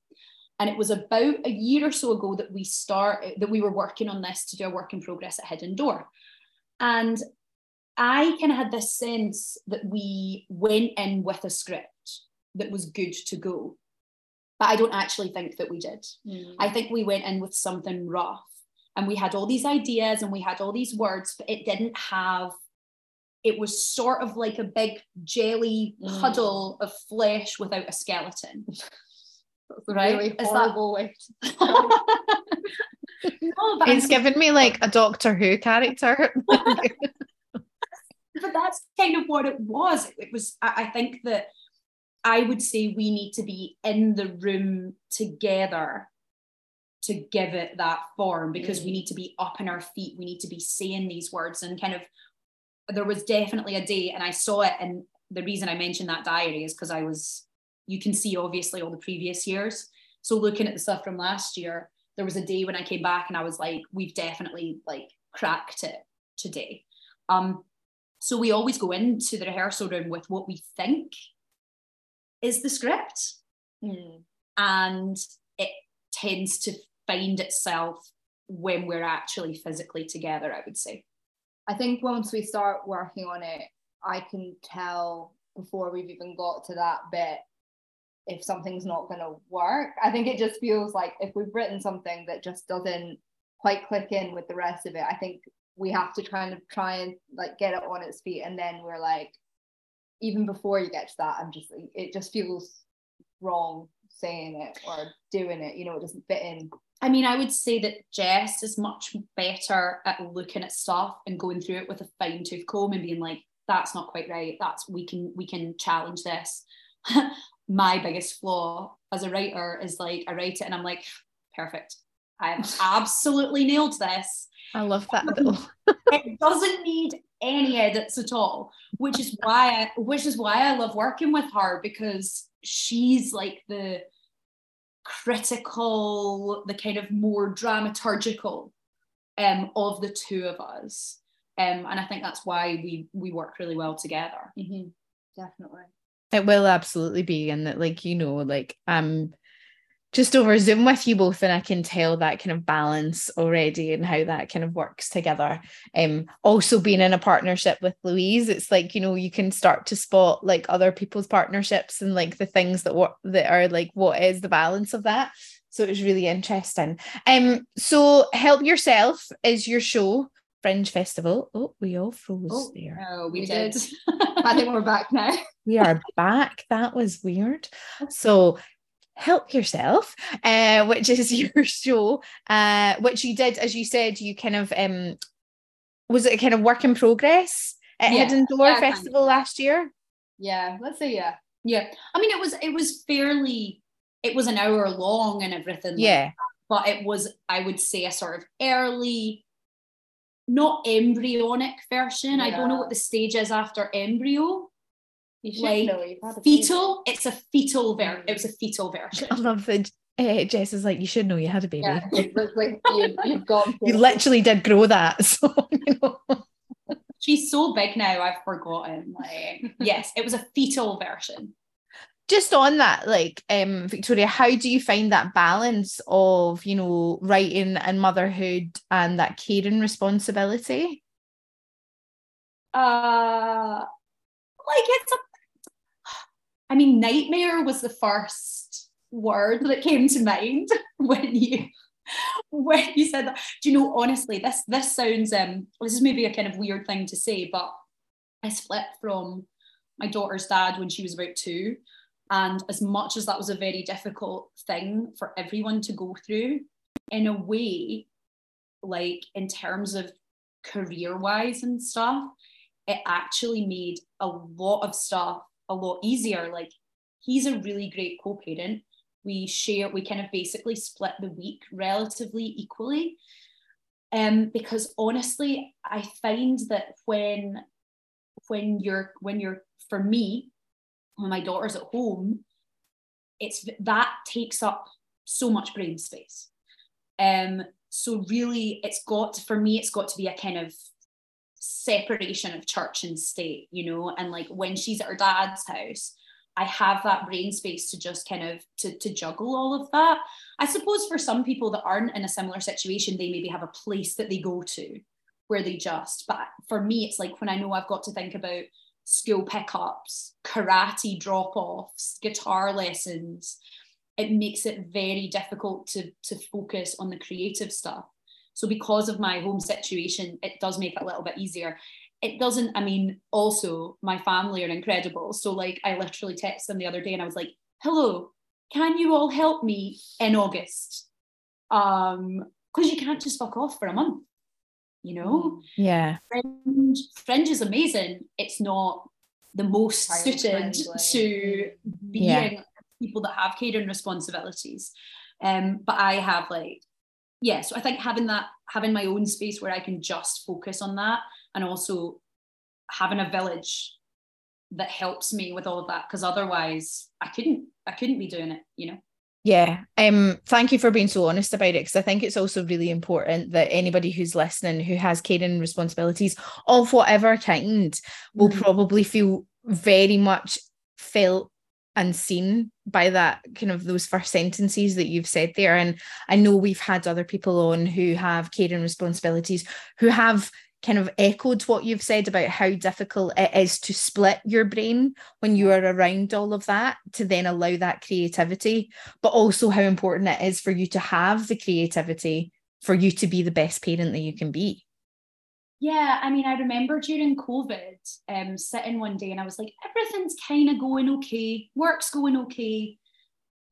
And 0.61 0.71
it 0.71 0.77
was 0.77 0.91
about 0.91 1.37
a 1.45 1.51
year 1.51 1.89
or 1.89 1.93
so 1.93 2.13
ago 2.13 2.37
that 2.37 2.53
we 2.53 2.63
start 2.63 3.25
that 3.39 3.51
we 3.51 3.61
were 3.61 3.73
working 3.73 4.09
on 4.09 4.23
this 4.23 4.45
to 4.47 4.57
do 4.57 4.67
a 4.67 4.71
work 4.71 4.93
in 4.93 5.01
progress 5.01 5.39
at 5.39 5.47
Hidden 5.47 5.75
Door. 5.75 6.07
And 6.79 7.19
I 7.97 8.37
kind 8.39 8.53
of 8.53 8.59
had 8.59 8.71
this 8.71 8.95
sense 8.95 9.57
that 9.67 9.85
we 9.85 10.47
went 10.49 10.93
in 10.97 11.23
with 11.23 11.45
a 11.45 11.51
script 11.51 12.21
that 12.55 12.71
was 12.71 12.87
good 12.87 13.13
to 13.27 13.37
go. 13.37 13.77
But 14.59 14.69
I 14.69 14.77
don't 14.77 14.95
actually 14.95 15.31
think 15.31 15.57
that 15.57 15.71
we 15.71 15.79
did. 15.79 16.07
Mm. 16.27 16.55
I 16.59 16.71
think 16.71 16.91
we 16.91 17.03
went 17.03 17.25
in 17.25 17.41
with 17.41 17.55
something 17.55 18.07
rough 18.07 18.45
and 18.97 19.09
we 19.09 19.17
had 19.17 19.35
all 19.35 19.47
these 19.47 19.65
ideas 19.65 20.23
and 20.23 20.31
we 20.31 20.41
had 20.41 20.61
all 20.61 20.73
these 20.73 20.95
words, 20.95 21.35
but 21.37 21.51
it 21.51 21.65
didn't 21.65 21.97
have, 21.97 22.53
it 23.45 23.59
was 23.59 23.85
sort 23.85 24.23
of 24.23 24.37
like 24.37 24.59
a 24.59 24.65
big 24.65 25.01
jelly 25.23 25.95
mm. 26.03 26.21
puddle 26.21 26.79
of 26.81 26.91
flesh 27.09 27.59
without 27.59 27.89
a 27.89 27.93
skeleton. 27.93 28.65
right? 29.87 30.17
Really 30.17 30.37
horrible 30.41 30.95
way. 30.95 31.15
no, 31.45 31.91
it's 33.23 34.07
given 34.07 34.39
me 34.39 34.51
like 34.51 34.79
a 34.81 34.89
Doctor 34.89 35.35
Who 35.35 35.59
character. 35.59 36.35
but 36.49 38.53
that's 38.53 38.83
kind 38.99 39.17
of 39.17 39.25
what 39.27 39.45
it 39.45 39.61
was. 39.61 40.11
It 40.17 40.31
was, 40.33 40.57
I 40.63 40.87
think 40.87 41.21
that 41.25 41.49
I 42.25 42.41
would 42.41 42.63
say 42.63 42.95
we 42.97 43.11
need 43.11 43.33
to 43.33 43.43
be 43.43 43.77
in 43.85 44.15
the 44.15 44.29
room 44.41 44.95
together 45.11 46.09
to 47.03 47.15
give 47.15 47.53
it 47.53 47.77
that 47.77 48.01
form 48.17 48.53
because 48.53 48.81
mm. 48.81 48.87
we 48.87 48.93
need 48.93 49.07
to 49.07 49.15
be 49.15 49.35
up 49.39 49.61
in 49.61 49.69
our 49.69 49.83
feet. 49.83 50.17
We 50.19 50.25
need 50.25 50.41
to 50.41 50.49
be 50.49 50.61
saying 50.61 51.09
these 51.09 51.31
words 51.31 51.63
and 51.63 51.79
kind 51.79 51.95
of 51.95 52.01
there 52.89 53.05
was 53.05 53.25
definitely 53.25 53.77
a 53.77 53.87
day 53.87 54.11
and 54.11 54.23
I 54.23 54.31
saw 54.31 54.63
it 54.63 54.75
and 54.81 55.05
the 55.31 55.43
reason 55.43 55.69
I 55.69 55.75
mentioned 55.75 56.09
that 56.09 56.25
diary 56.25 56.65
is 56.65 56.75
because 56.75 56.91
I 56.91 57.03
was 57.03 57.47
you 57.87 58.01
can 58.01 58.15
see 58.15 58.37
obviously 58.37 58.81
all 58.81 58.91
the 58.91 58.97
previous 58.97 59.47
years. 59.47 59.89
So 60.23 60.37
looking 60.37 60.67
at 60.67 60.73
the 60.73 60.81
stuff 60.81 61.05
from 61.05 61.19
last 61.19 61.57
year, 61.57 61.91
there 62.17 62.25
was 62.25 62.37
a 62.37 62.45
day 62.45 62.65
when 62.65 62.77
I 62.77 62.83
came 62.83 63.03
back 63.03 63.27
and 63.29 63.37
I 63.37 63.43
was 63.43 63.59
like, 63.59 63.83
we've 63.93 64.15
definitely 64.15 64.79
like 64.87 65.11
cracked 65.35 65.85
it 65.85 65.97
today. 66.39 66.85
Um, 67.29 67.65
so 68.21 68.39
we 68.39 68.53
always 68.53 68.79
go 68.79 68.91
into 68.93 69.37
the 69.37 69.47
rehearsal 69.47 69.89
room 69.89 70.09
with 70.09 70.29
what 70.31 70.49
we 70.49 70.63
think 70.77 71.13
is 72.41 72.63
the 72.63 72.71
script. 72.71 73.35
Mm. 73.85 74.23
And 74.57 75.17
it 75.59 75.71
tends 76.13 76.59
to 76.61 76.73
find 77.07 77.39
itself 77.41 77.99
when 78.49 78.87
we're 78.87 79.03
actually 79.03 79.55
physically 79.55 80.07
together, 80.07 80.55
I 80.55 80.63
would 80.65 80.79
say. 80.79 81.05
I 81.69 81.75
think 81.75 82.03
once 82.03 82.33
we 82.33 82.43
start 82.43 82.87
working 82.87 83.25
on 83.25 83.43
it, 83.43 83.63
I 84.03 84.21
can 84.21 84.55
tell 84.63 85.33
before 85.57 85.91
we've 85.91 86.11
even 86.11 86.37
got 86.37 86.65
to 86.67 86.75
that 86.75 86.99
bit 87.11 87.39
if 88.27 88.43
something's 88.43 88.87
not 88.87 89.09
going 89.09 89.21
to 89.21 89.37
work. 89.51 89.91
I 90.03 90.11
think 90.11 90.27
it 90.27 90.39
just 90.39 90.61
feels 90.61 90.95
like 90.95 91.15
if 91.21 91.35
we've 91.35 91.55
written 91.55 91.81
something 91.81 92.25
that 92.27 92.43
just 92.43 92.67
doesn't 92.69 93.19
quite 93.59 93.87
click 93.89 94.09
in 94.11 94.35
with 94.35 94.49
the 94.49 94.55
rest 94.55 94.87
of 94.87 94.95
it, 94.95 95.05
I 95.09 95.15
think 95.15 95.43
we 95.77 95.91
have 95.91 96.13
to 96.15 96.23
try 96.23 96.47
and 96.47 96.61
try 96.71 96.97
and 96.97 97.15
like 97.37 97.59
get 97.59 97.75
it 97.75 97.83
on 97.83 98.03
its 98.03 98.21
feet 98.21 98.43
and 98.43 98.59
then 98.59 98.81
we're 98.83 99.01
like 99.01 99.33
even 100.21 100.47
before 100.47 100.81
you 100.81 100.89
get 100.89 101.09
to 101.09 101.15
that, 101.19 101.37
I'm 101.41 101.53
just 101.53 101.73
it 101.95 102.13
just 102.13 102.33
feels 102.33 102.83
wrong 103.41 103.89
saying 104.09 104.61
it 104.63 104.79
or 104.87 105.07
doing 105.33 105.61
it. 105.61 105.77
You 105.77 105.85
know, 105.85 105.97
it 105.97 106.01
doesn't 106.01 106.25
fit 106.29 106.43
in 106.43 106.71
I 107.03 107.09
mean, 107.09 107.25
I 107.25 107.37
would 107.37 107.53
say 107.53 107.79
that 107.81 108.11
Jess 108.13 108.63
is 108.63 108.79
much 108.79 109.15
better 109.37 109.99
at 110.07 110.21
looking 110.33 110.63
at 110.63 110.73
stuff 110.73 111.17
and 111.27 111.39
going 111.39 111.61
through 111.61 111.77
it 111.77 111.89
with 111.89 112.01
a 112.01 112.09
fine 112.19 112.45
tooth 112.45 112.67
comb 112.67 112.93
and 112.93 113.03
being 113.03 113.21
like, 113.21 113.41
that's 113.69 113.95
not 113.95 114.09
quite 114.09 114.29
right. 114.29 114.57
That's 114.61 114.89
we 114.89 115.07
can 115.07 115.33
we 115.37 115.47
can 115.47 115.75
challenge 115.79 116.23
this. 116.23 116.65
My 117.69 117.99
biggest 117.99 118.41
flaw 118.41 118.97
as 119.13 119.23
a 119.23 119.31
writer 119.31 119.81
is 119.83 119.99
like 119.99 120.25
I 120.29 120.35
write 120.35 120.55
it 120.55 120.63
and 120.63 120.75
I'm 120.75 120.83
like, 120.83 121.05
perfect. 121.57 121.97
I've 122.41 122.77
absolutely 122.81 123.65
nailed 123.65 123.99
this. 123.99 124.49
I 124.75 124.83
love 124.83 125.07
that 125.13 125.25
though. 125.37 125.57
it 126.13 126.39
doesn't 126.41 126.83
need 126.83 127.13
any 127.41 127.79
edits 127.79 128.19
at 128.19 128.33
all, 128.33 128.73
which 128.97 129.21
is 129.21 129.37
why 129.43 129.69
I, 129.69 129.91
which 129.97 130.27
is 130.27 130.37
why 130.37 130.69
I 130.69 130.77
love 130.77 130.95
working 130.95 131.33
with 131.33 131.47
her 131.55 131.81
because 131.83 132.49
she's 132.63 133.33
like 133.33 133.63
the 133.69 134.03
critical, 135.05 136.65
the 136.67 136.75
kind 136.75 136.97
of 136.97 137.11
more 137.11 137.55
dramaturgical 137.55 138.71
um, 139.39 139.71
of 139.77 140.01
the 140.01 140.11
two 140.11 140.45
of 140.45 140.61
us. 140.61 141.21
Um, 141.57 141.87
and 141.89 142.01
I 142.01 142.05
think 142.07 142.23
that's 142.23 142.45
why 142.45 142.81
we 142.83 143.07
we 143.13 143.31
work 143.31 143.59
really 143.59 143.77
well 143.77 143.95
together. 143.95 144.53
Mm-hmm. 144.59 144.89
Definitely. 145.41 145.83
It 146.33 146.47
will 146.47 146.67
absolutely 146.67 147.23
be, 147.23 147.51
and 147.51 147.67
that 147.67 147.79
like 147.79 148.05
you 148.05 148.17
know, 148.17 148.37
like 148.37 148.77
I'm 148.87 149.35
just 150.15 150.35
over 150.35 150.57
Zoom 150.59 150.85
with 150.87 151.07
you 151.07 151.17
both, 151.17 151.43
and 151.43 151.53
I 151.53 151.61
can 151.61 151.83
tell 151.83 152.17
that 152.17 152.39
kind 152.39 152.53
of 152.53 152.65
balance 152.65 153.29
already 153.37 153.93
and 153.93 154.07
how 154.07 154.25
that 154.25 154.51
kind 154.51 154.65
of 154.65 154.73
works 154.75 155.11
together. 155.11 155.61
Um, 155.95 156.27
also 156.43 156.81
being 156.81 157.01
in 157.01 157.13
a 157.13 157.19
partnership 157.19 157.79
with 157.83 157.95
Louise, 158.03 158.49
it's 158.49 158.71
like 158.71 158.95
you 158.95 159.01
know 159.03 159.17
you 159.17 159.31
can 159.31 159.51
start 159.51 159.87
to 159.87 159.97
spot 159.97 160.47
like 160.47 160.67
other 160.69 160.93
people's 160.93 161.27
partnerships 161.27 162.01
and 162.01 162.15
like 162.15 162.39
the 162.39 162.47
things 162.47 162.85
that 162.85 162.95
what 162.95 163.17
that 163.25 163.51
are 163.53 163.69
like 163.69 163.91
what 163.95 164.23
is 164.23 164.41
the 164.41 164.49
balance 164.49 164.95
of 164.95 165.03
that. 165.03 165.33
So 165.69 165.83
it 165.83 165.89
was 165.91 166.03
really 166.03 166.29
interesting. 166.29 167.01
Um, 167.27 167.67
so 167.77 168.27
help 168.33 168.63
yourself 168.63 169.27
is 169.43 169.67
your 169.67 169.81
show 169.81 170.29
Fringe 170.63 170.89
Festival. 170.89 171.51
Oh, 171.53 171.75
we 171.81 171.99
all 171.99 172.13
froze 172.13 172.49
Oh, 172.51 172.73
there. 172.75 173.05
Oh, 173.11 173.29
we, 173.29 173.41
We 173.41 173.47
did. 173.47 173.73
did. 173.73 173.83
I 174.45 174.55
think 174.55 174.73
we're 174.73 174.81
back 174.81 175.13
now. 175.13 175.35
We 175.67 175.79
are 175.79 176.01
back. 176.17 176.65
That 176.71 176.95
was 176.95 177.21
weird. 177.23 177.69
So 178.09 178.59
help 179.17 179.55
yourself, 179.55 180.15
uh, 180.43 180.87
which 180.87 181.09
is 181.09 181.33
your 181.41 181.65
show, 181.65 182.23
uh, 182.49 182.95
which 183.01 183.25
you 183.25 183.35
did, 183.37 183.59
as 183.59 183.75
you 183.75 183.85
said, 183.85 184.21
you 184.21 184.35
kind 184.37 184.57
of 184.57 184.73
um 184.77 185.19
was 186.09 186.27
it 186.27 186.35
a 186.35 186.37
kind 186.37 186.55
of 186.55 186.61
work 186.61 186.85
in 186.85 186.95
progress 186.95 187.77
at 187.99 188.13
Yeah, 188.13 188.25
Hidden 188.25 188.47
Door 188.51 188.67
yeah, 188.67 188.75
kind 188.81 188.85
of. 188.87 188.95
Festival 188.95 189.25
last 189.25 189.59
year? 189.59 189.91
Yeah, 190.39 190.79
let's 190.81 190.99
say 190.99 191.15
yeah. 191.15 191.35
yeah. 191.65 191.91
I 192.15 192.21
mean, 192.21 192.31
it 192.31 192.41
was 192.41 192.55
it 192.61 192.73
was 192.75 193.03
fairly. 193.07 193.81
It 194.23 194.35
was 194.35 194.47
an 194.47 194.57
hour 194.59 194.89
long 194.89 195.43
and 195.43 195.53
everything. 195.55 195.93
like 195.93 196.01
Yeah. 196.01 196.31
but 196.69 196.89
it 196.89 197.05
was 197.05 197.29
i 197.49 197.61
would 197.61 197.79
say 197.79 198.07
a 198.07 198.11
sort 198.11 198.39
of 198.39 198.45
early 198.61 199.45
not 200.49 200.87
embryonic 200.87 201.75
version 201.91 202.41
i 202.41 202.49
don't 202.51 202.69
know 202.71 202.77
what 202.79 202.89
the 202.89 202.95
stage 202.95 203.35
is 203.35 203.51
after 203.51 203.91
embryo 203.95 204.71
You 205.45 205.53
should 205.53 205.63
Like, 205.63 205.87
know. 205.87 206.03
You've 206.03 206.19
had 206.23 206.39
a 206.39 206.41
few. 206.41 206.57
fetal 206.59 207.03
it's 207.07 207.27
a 207.27 207.33
fetal 207.53 207.97
version. 207.97 208.25
it 208.27 208.33
was 208.33 208.47
a 208.47 208.53
fetal 208.53 208.91
version 208.91 209.29
I 209.31 209.35
love 209.37 209.67
that 209.67 209.91
uh, 210.19 210.45
Jess 210.45 210.73
is 210.73 210.85
like, 210.85 211.01
you 211.01 211.07
should 211.07 211.27
know 211.27 211.37
you 211.37 211.49
had 211.49 211.65
a 211.65 211.69
baby. 211.69 211.83
Yeah, 211.83 212.01
like 212.13 212.33
you, 212.95 213.17
you've 213.25 213.45
gone. 213.47 213.77
You 213.83 213.99
literally 213.99 214.41
did 214.41 214.65
grow 214.65 214.87
that. 214.87 215.23
So, 215.25 215.53
you 215.71 215.99
know. 216.03 216.19
she's 217.19 217.51
so 217.51 217.73
big 217.75 217.97
now 217.97 218.21
i've 218.23 218.43
forgotten 218.45 219.15
like 219.19 219.75
yes 219.81 220.13
it 220.17 220.25
was 220.25 220.35
a 220.35 220.45
fetal 220.55 220.99
version 220.99 221.55
just 222.29 222.53
on 222.55 222.79
that 222.79 223.07
like 223.09 223.43
um 223.51 223.89
victoria 223.89 224.27
how 224.27 224.49
do 224.55 224.69
you 224.71 224.81
find 224.81 225.13
that 225.13 225.33
balance 225.35 226.01
of 226.07 226.65
you 226.67 226.75
know 226.77 227.19
writing 227.23 227.77
and 227.77 228.01
motherhood 228.01 228.71
and 228.91 229.19
that 229.19 229.37
caring 229.39 229.81
responsibility 229.81 231.03
uh 232.75 233.81
like 234.67 234.85
it's 234.87 235.13
a 235.13 235.17
i 236.71 236.75
mean 236.75 237.01
nightmare 237.01 237.63
was 237.65 237.81
the 237.81 237.89
first 237.89 238.91
word 239.11 239.65
that 239.65 239.83
came 239.83 240.09
to 240.09 240.23
mind 240.23 240.69
when 240.99 241.35
you 241.35 241.67
when 242.51 242.87
you 242.97 243.07
said 243.07 243.27
that. 243.27 243.41
Do 243.63 243.71
you 243.71 243.79
know 243.79 243.99
honestly 243.99 244.39
this 244.39 244.63
this 244.69 244.95
sounds 244.95 245.33
um 245.33 245.67
this 245.81 245.95
is 245.95 246.03
maybe 246.03 246.27
a 246.27 246.35
kind 246.35 246.49
of 246.49 246.59
weird 246.59 246.87
thing 246.87 247.07
to 247.07 247.17
say 247.17 247.49
but 247.51 247.73
i 248.43 248.49
split 248.49 248.85
from 249.01 249.47
my 249.99 250.07
daughter's 250.07 250.47
dad 250.47 250.79
when 250.79 250.89
she 250.89 251.03
was 251.03 251.15
about 251.15 251.37
two. 251.37 251.77
And 252.31 252.63
as 252.69 252.81
much 252.81 253.17
as 253.17 253.27
that 253.27 253.39
was 253.39 253.51
a 253.51 253.55
very 253.55 253.83
difficult 253.83 254.51
thing 254.67 255.13
for 255.19 255.33
everyone 255.37 255.81
to 255.83 255.93
go 255.93 256.17
through 256.27 256.61
in 257.11 257.27
a 257.27 257.33
way 257.33 258.07
like 258.83 259.23
in 259.35 259.47
terms 259.47 259.95
of 259.95 260.11
career 260.65 261.17
wise 261.17 261.63
and 261.63 261.83
stuff 261.83 262.25
it 262.87 262.99
actually 263.07 263.67
made 263.67 263.99
a 264.21 264.27
lot 264.27 264.81
of 264.81 264.95
stuff 264.95 265.43
a 265.69 265.75
lot 265.75 266.01
easier. 266.03 266.51
Like 266.53 266.71
he's 267.21 267.47
a 267.47 267.59
really 267.59 267.91
great 267.91 268.21
co-parent. 268.23 268.83
We 269.25 269.47
share, 269.47 269.89
we 269.89 270.05
kind 270.05 270.21
of 270.21 270.27
basically 270.33 270.77
split 270.77 271.13
the 271.21 271.31
week 271.31 271.63
relatively 271.73 272.55
equally. 272.57 273.17
Um, 274.13 274.51
because 274.53 274.95
honestly, 274.97 275.75
I 275.85 276.03
find 276.23 276.59
that 276.69 276.95
when 277.05 277.65
when 278.49 278.79
you're 278.79 279.13
when 279.21 279.41
you're 279.41 279.63
for 279.89 280.03
me, 280.03 280.51
when 281.17 281.31
my 281.31 281.41
daughter's 281.41 281.75
at 281.75 281.83
home, 281.83 282.45
it's 283.41 283.67
that 283.81 284.13
takes 284.27 284.63
up 284.63 284.87
so 285.25 285.51
much 285.51 285.75
brain 285.75 285.99
space. 285.99 286.51
Um, 287.19 287.65
so 287.89 288.25
really 288.29 288.81
it's 288.83 289.03
got 289.05 289.37
for 289.37 289.59
me, 289.59 289.79
it's 289.79 289.91
got 289.91 290.09
to 290.09 290.17
be 290.17 290.27
a 290.27 290.37
kind 290.37 290.59
of 290.59 290.73
separation 291.65 292.55
of 292.55 292.67
church 292.67 293.05
and 293.05 293.19
state, 293.19 293.69
you 293.71 293.91
know, 293.91 294.15
and 294.17 294.31
like 294.31 294.49
when 294.49 294.77
she's 294.77 295.01
at 295.01 295.07
her 295.07 295.17
dad's 295.17 295.67
house, 295.67 296.15
I 296.57 296.65
have 296.65 297.03
that 297.03 297.27
brain 297.27 297.51
space 297.53 297.91
to 297.91 297.99
just 297.99 298.29
kind 298.29 298.49
of 298.49 298.65
to, 298.79 298.97
to 298.99 299.13
juggle 299.13 299.57
all 299.57 299.81
of 299.81 299.91
that. 299.93 300.19
I 300.59 300.67
suppose 300.67 301.07
for 301.07 301.19
some 301.19 301.43
people 301.43 301.71
that 301.73 301.83
aren't 301.83 302.15
in 302.15 302.25
a 302.25 302.29
similar 302.29 302.61
situation, 302.61 303.17
they 303.17 303.31
maybe 303.31 303.49
have 303.49 303.63
a 303.63 303.69
place 303.69 304.15
that 304.17 304.29
they 304.29 304.39
go 304.39 304.63
to 304.63 305.01
where 305.49 305.63
they 305.63 305.77
just, 305.77 306.25
but 306.27 306.47
for 306.69 306.81
me, 306.81 307.05
it's 307.05 307.19
like 307.19 307.41
when 307.41 307.51
I 307.51 307.57
know 307.57 307.73
I've 307.73 307.89
got 307.89 308.03
to 308.05 308.13
think 308.13 308.35
about 308.35 308.65
school 309.05 309.43
pickups, 309.43 310.35
karate 310.45 311.19
drop 311.19 311.57
offs, 311.57 312.19
guitar 312.23 312.73
lessons, 312.73 313.59
it 314.17 314.31
makes 314.31 314.65
it 314.65 314.87
very 314.93 315.29
difficult 315.29 315.87
to, 315.89 316.11
to 316.23 316.39
focus 316.51 316.97
on 316.99 317.11
the 317.11 317.19
creative 317.19 317.73
stuff. 317.73 318.07
So 318.55 318.67
because 318.69 319.09
of 319.09 319.21
my 319.21 319.41
home 319.41 319.61
situation, 319.61 320.39
it 320.43 320.61
does 320.61 320.79
make 320.79 320.95
it 320.95 321.03
a 321.03 321.05
little 321.05 321.23
bit 321.23 321.39
easier. 321.39 321.79
It 322.23 322.39
doesn't, 322.39 322.77
I 322.77 322.83
mean, 322.83 323.21
also 323.31 323.99
my 324.01 324.19
family 324.19 324.65
are 324.65 324.69
incredible. 324.69 325.33
So 325.33 325.53
like 325.53 325.81
I 325.85 325.99
literally 325.99 326.35
texted 326.35 326.67
them 326.69 326.79
the 326.79 326.87
other 326.87 327.03
day 327.03 327.13
and 327.13 327.21
I 327.21 327.27
was 327.27 327.37
like, 327.37 327.51
hello, 327.83 328.31
can 328.73 328.97
you 328.97 329.15
all 329.15 329.29
help 329.29 329.63
me 329.63 329.99
in 330.21 330.35
August? 330.37 331.09
Um, 331.71 332.45
because 332.75 332.91
you 332.91 332.97
can't 332.97 333.21
just 333.21 333.39
fuck 333.39 333.57
off 333.57 333.79
for 333.79 333.87
a 333.89 333.93
month, 333.93 334.25
you 335.03 335.15
know? 335.15 335.61
Yeah. 335.77 336.19
Fringe, 336.29 336.99
Fringe 337.17 337.49
is 337.49 337.61
amazing. 337.61 338.21
It's 338.39 338.61
not 338.61 339.09
the 339.55 339.65
most 339.65 340.09
Child 340.09 340.21
suited 340.21 340.51
friendly. 340.51 340.99
to 341.13 341.71
being 342.11 342.25
Yeah. 342.25 342.61
people 343.01 343.23
that 343.23 343.35
have 343.37 343.57
catering 343.59 343.87
responsibilities. 343.87 344.93
Um, 345.43 345.81
but 345.85 346.01
I 346.01 346.15
have 346.15 346.51
like, 346.51 346.83
yeah, 347.45 347.61
so 347.61 347.77
I 347.77 347.81
think 347.81 348.01
having 348.01 348.27
that, 348.29 348.47
having 348.71 348.95
my 348.95 349.05
own 349.05 349.27
space 349.27 349.61
where 349.61 349.71
I 349.71 349.79
can 349.79 350.01
just 350.01 350.47
focus 350.47 350.81
on 350.81 350.97
that 350.97 351.21
and 351.55 351.63
also 351.63 352.19
having 352.91 353.21
a 353.21 353.29
village 353.29 353.95
that 354.71 354.89
helps 354.89 355.31
me 355.35 355.53
with 355.53 355.67
all 355.67 355.79
of 355.79 355.89
that 355.89 356.07
because 356.09 356.25
otherwise 356.25 357.07
I 357.21 357.29
couldn't 357.29 357.67
I 357.87 357.93
couldn't 357.93 358.19
be 358.19 358.29
doing 358.29 358.51
it, 358.51 358.63
you 358.77 358.93
know. 358.93 358.99
Yeah. 359.45 359.81
Um, 359.99 360.39
thank 360.47 360.73
you 360.73 360.79
for 360.79 360.91
being 360.91 361.07
so 361.07 361.27
honest 361.29 361.53
about 361.53 361.75
it 361.75 361.83
because 361.83 361.97
I 361.97 362.01
think 362.01 362.23
it's 362.23 362.39
also 362.39 362.65
really 362.65 362.89
important 362.89 363.53
that 363.53 363.69
anybody 363.71 364.11
who's 364.11 364.35
listening 364.35 364.81
who 364.81 364.97
has 364.97 365.21
caring 365.21 365.61
responsibilities 365.61 366.37
of 366.67 366.95
whatever 366.95 367.37
kind 367.37 367.95
will 368.33 368.49
Mm. 368.49 368.63
probably 368.63 369.05
feel 369.05 369.45
very 369.67 370.17
much 370.17 370.59
felt 370.97 371.51
and 371.97 372.15
seen 372.15 372.71
by 372.87 373.11
that 373.11 373.41
kind 373.55 373.73
of 373.73 373.85
those 373.85 374.07
first 374.07 374.31
sentences 374.31 374.97
that 374.97 375.07
you've 375.07 375.29
said 375.29 375.53
there. 375.57 375.77
And 375.77 376.01
I 376.29 376.37
know 376.37 376.57
we've 376.57 376.81
had 376.81 377.07
other 377.07 377.25
people 377.25 377.71
on 377.71 377.87
who 377.87 378.15
have 378.15 378.51
caring 378.51 378.83
responsibilities 378.83 379.67
who 379.99 380.09
have 380.09 380.51
kind 380.85 380.99
of 380.99 381.09
echoed 381.17 381.63
what 381.63 381.85
you've 381.85 382.03
said 382.03 382.29
about 382.29 382.49
how 382.49 382.69
difficult 382.71 383.33
it 383.39 383.55
is 383.55 383.79
to 383.81 383.95
split 383.95 384.41
your 384.45 384.67
brain 384.67 385.15
when 385.41 385.57
you 385.57 385.71
are 385.71 385.83
around 385.83 386.35
all 386.35 386.53
of 386.53 386.67
that 386.67 386.99
to 387.13 387.25
then 387.25 387.47
allow 387.47 387.75
that 387.77 388.03
creativity, 388.03 388.91
but 389.23 389.31
also 389.31 389.71
how 389.71 389.81
important 389.81 390.29
it 390.29 390.43
is 390.43 390.61
for 390.61 390.71
you 390.71 390.87
to 390.87 390.99
have 390.99 391.49
the 391.49 391.57
creativity 391.57 392.53
for 392.83 392.95
you 392.95 393.11
to 393.11 393.27
be 393.27 393.43
the 393.43 393.51
best 393.51 393.83
parent 393.83 394.13
that 394.13 394.21
you 394.21 394.37
can 394.37 394.51
be. 394.51 394.84
Yeah, 395.81 396.21
I 396.23 396.31
mean, 396.31 396.47
I 396.47 396.55
remember 396.55 397.01
during 397.01 397.37
COVID, 397.37 397.97
um, 398.29 398.57
sitting 398.57 399.01
one 399.01 399.17
day 399.17 399.33
and 399.33 399.41
I 399.41 399.45
was 399.45 399.59
like, 399.59 399.73
everything's 399.85 400.37
kind 400.47 400.71
of 400.71 400.79
going 400.79 401.11
okay, 401.17 401.69
work's 401.75 402.11
going 402.11 402.37
okay. 402.37 402.97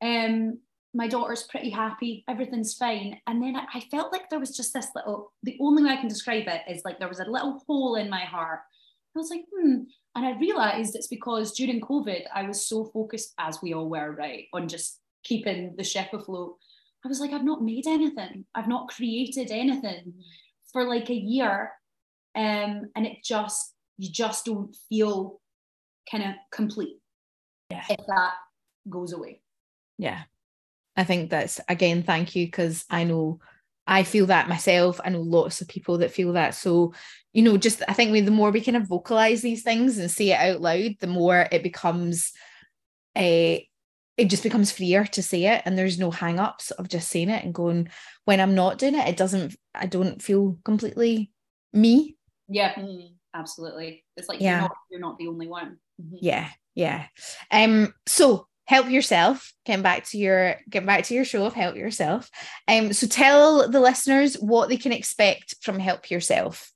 Um, 0.01 0.59
my 0.93 1.07
daughter's 1.07 1.43
pretty 1.43 1.71
happy, 1.71 2.23
everything's 2.29 2.75
fine. 2.75 3.19
And 3.25 3.41
then 3.41 3.55
I, 3.55 3.79
felt 3.89 4.11
like 4.11 4.29
there 4.29 4.39
was 4.39 4.55
just 4.55 4.73
this 4.73 4.89
little, 4.95 5.33
the 5.41 5.57
only 5.59 5.83
way 5.83 5.91
I 5.91 5.95
can 5.97 6.07
describe 6.07 6.47
it 6.47 6.61
is 6.69 6.83
like 6.85 6.99
there 6.99 7.07
was 7.07 7.19
a 7.19 7.29
little 7.29 7.63
hole 7.67 7.95
in 7.95 8.09
my 8.09 8.25
heart. 8.25 8.59
I 9.15 9.19
was 9.19 9.29
like, 9.29 9.45
hmm. 9.55 9.83
And 10.15 10.25
I 10.25 10.37
realized 10.37 10.95
it's 10.95 11.07
because 11.07 11.53
during 11.53 11.81
COVID, 11.81 12.23
I 12.33 12.43
was 12.43 12.67
so 12.67 12.85
focused, 12.85 13.33
as 13.39 13.59
we 13.61 13.73
all 13.73 13.89
were, 13.89 14.11
right, 14.11 14.45
on 14.53 14.67
just 14.67 14.99
keeping 15.23 15.73
the 15.77 15.83
ship 15.83 16.09
afloat. 16.13 16.57
I 17.03 17.07
was 17.07 17.19
like, 17.19 17.31
I've 17.31 17.43
not 17.43 17.63
made 17.63 17.87
anything. 17.87 18.45
I've 18.53 18.67
not 18.67 18.89
created 18.89 19.51
anything 19.51 20.13
for 20.71 20.83
like 20.83 21.09
a 21.09 21.15
year. 21.15 21.71
Um, 22.35 22.89
and 22.95 23.05
it 23.05 23.23
just, 23.23 23.73
you 23.97 24.11
just 24.11 24.45
don't 24.45 24.75
feel 24.89 25.39
kind 26.11 26.23
of 26.23 26.35
complete 26.51 26.97
Yeah. 27.69 27.83
if 27.89 28.05
that 28.07 28.33
goes 28.89 29.13
away. 29.13 29.41
Yeah. 29.97 30.23
I 30.95 31.03
think 31.03 31.29
that's 31.29 31.59
again, 31.69 32.03
thank 32.03 32.35
you, 32.35 32.45
because 32.45 32.85
I 32.89 33.03
know 33.03 33.39
I 33.85 34.03
feel 34.03 34.27
that 34.27 34.47
myself. 34.47 35.01
I 35.03 35.09
know 35.09 35.21
lots 35.21 35.61
of 35.61 35.67
people 35.67 35.97
that 35.99 36.11
feel 36.11 36.33
that. 36.33 36.55
So, 36.55 36.93
you 37.33 37.41
know, 37.41 37.57
just 37.57 37.81
I 37.87 37.93
think 37.93 38.11
we 38.11 38.21
the 38.21 38.31
more 38.31 38.51
we 38.51 38.61
kind 38.61 38.77
of 38.77 38.87
vocalize 38.87 39.41
these 39.41 39.63
things 39.63 39.97
and 39.97 40.09
say 40.09 40.31
it 40.31 40.39
out 40.39 40.61
loud, 40.61 40.95
the 40.99 41.07
more 41.07 41.47
it 41.51 41.63
becomes 41.63 42.31
a 43.17 43.67
it 44.17 44.29
just 44.29 44.43
becomes 44.43 44.71
freer 44.71 45.05
to 45.05 45.23
say 45.23 45.45
it 45.45 45.63
and 45.65 45.75
there's 45.75 45.97
no 45.97 46.11
hang-ups 46.11 46.69
of 46.71 46.87
just 46.87 47.09
saying 47.09 47.29
it 47.31 47.43
and 47.43 47.53
going 47.53 47.89
when 48.25 48.39
I'm 48.39 48.53
not 48.53 48.77
doing 48.77 48.95
it, 48.95 49.07
it 49.07 49.17
doesn't 49.17 49.55
I 49.73 49.87
don't 49.87 50.21
feel 50.21 50.59
completely 50.63 51.31
me. 51.73 52.15
Yeah, 52.53 52.75
absolutely. 53.33 54.05
It's 54.15 54.29
like 54.29 54.39
Yeah. 54.39 54.51
you're 54.51 54.61
not 54.61 54.77
you're 54.91 54.99
not 55.01 55.17
the 55.17 55.27
only 55.27 55.47
one. 55.47 55.79
Mhm. 55.99 56.17
Yeah, 56.21 56.49
yeah. 56.75 57.07
Um, 57.49 57.93
so 58.05 58.47
help 58.65 58.89
yourself. 58.89 59.53
Getting 59.65 59.81
back 59.81 60.05
to 60.09 60.17
your 60.19 60.57
get 60.69 60.85
back 60.85 61.05
to 61.05 61.15
your 61.15 61.25
show 61.25 61.45
of 61.45 61.53
help 61.53 61.75
yourself. 61.75 62.29
Um, 62.67 62.93
so 62.93 63.07
tell 63.07 63.69
the 63.69 63.79
listeners 63.79 64.35
what 64.35 64.69
they 64.69 64.77
can 64.77 64.91
expect 64.91 65.55
from 65.61 65.79
help 65.79 66.11
yourself. 66.11 66.71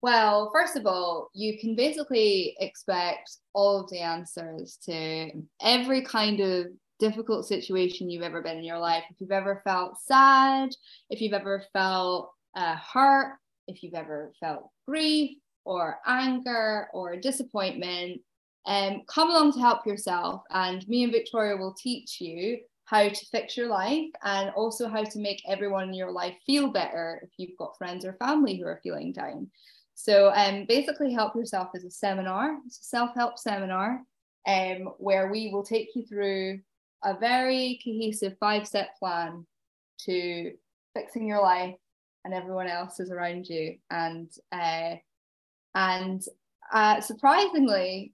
Well, 0.00 0.50
first 0.54 0.76
of 0.76 0.86
all, 0.86 1.30
you 1.34 1.58
can 1.58 1.74
basically 1.74 2.56
expect 2.60 3.38
all 3.52 3.80
of 3.80 3.90
the 3.90 3.98
answers 3.98 4.78
to 4.84 5.30
every 5.60 6.02
kind 6.02 6.38
of 6.38 6.66
difficult 7.00 7.46
situation 7.46 8.08
you've 8.08 8.22
ever 8.22 8.42
been 8.42 8.58
in 8.58 8.64
your 8.64 8.78
life. 8.78 9.02
If 9.10 9.20
you've 9.20 9.32
ever 9.32 9.60
felt 9.64 9.98
sad, 10.00 10.70
if 11.10 11.20
you've 11.20 11.32
ever 11.32 11.64
felt 11.72 12.32
uh, 12.54 12.76
hurt, 12.76 13.36
if 13.66 13.82
you've 13.82 13.94
ever 13.94 14.32
felt 14.40 14.70
grief 14.86 15.36
or 15.64 15.98
anger 16.06 16.88
or 16.92 17.16
disappointment, 17.16 18.20
um, 18.66 19.02
come 19.08 19.30
along 19.30 19.52
to 19.52 19.60
help 19.60 19.86
yourself. 19.86 20.42
And 20.50 20.86
me 20.88 21.04
and 21.04 21.12
Victoria 21.12 21.56
will 21.56 21.74
teach 21.74 22.20
you 22.20 22.58
how 22.84 23.08
to 23.08 23.26
fix 23.26 23.56
your 23.56 23.68
life 23.68 24.10
and 24.22 24.50
also 24.50 24.88
how 24.88 25.02
to 25.02 25.18
make 25.18 25.42
everyone 25.48 25.88
in 25.88 25.94
your 25.94 26.12
life 26.12 26.34
feel 26.46 26.68
better 26.68 27.20
if 27.22 27.30
you've 27.36 27.58
got 27.58 27.76
friends 27.76 28.04
or 28.04 28.14
family 28.14 28.56
who 28.56 28.66
are 28.66 28.80
feeling 28.82 29.12
down. 29.12 29.50
So 29.94 30.30
um, 30.34 30.66
basically, 30.68 31.12
Help 31.12 31.34
Yourself 31.34 31.70
is 31.74 31.84
a 31.84 31.90
seminar, 31.90 32.58
it's 32.66 32.78
a 32.80 32.84
self-help 32.84 33.38
seminar 33.38 34.02
um, 34.46 34.90
where 34.98 35.32
we 35.32 35.50
will 35.52 35.64
take 35.64 35.88
you 35.96 36.04
through 36.06 36.60
a 37.02 37.18
very 37.18 37.80
cohesive 37.84 38.36
five-step 38.38 38.90
plan 38.98 39.46
to 40.00 40.52
fixing 40.94 41.26
your 41.26 41.42
life 41.42 41.74
and 42.26 42.34
everyone 42.34 42.66
else 42.66 42.98
is 42.98 43.12
around 43.12 43.48
you. 43.48 43.76
And 43.88 44.28
uh, 44.50 44.96
and 45.74 46.22
uh, 46.72 47.00
surprisingly, 47.00 48.12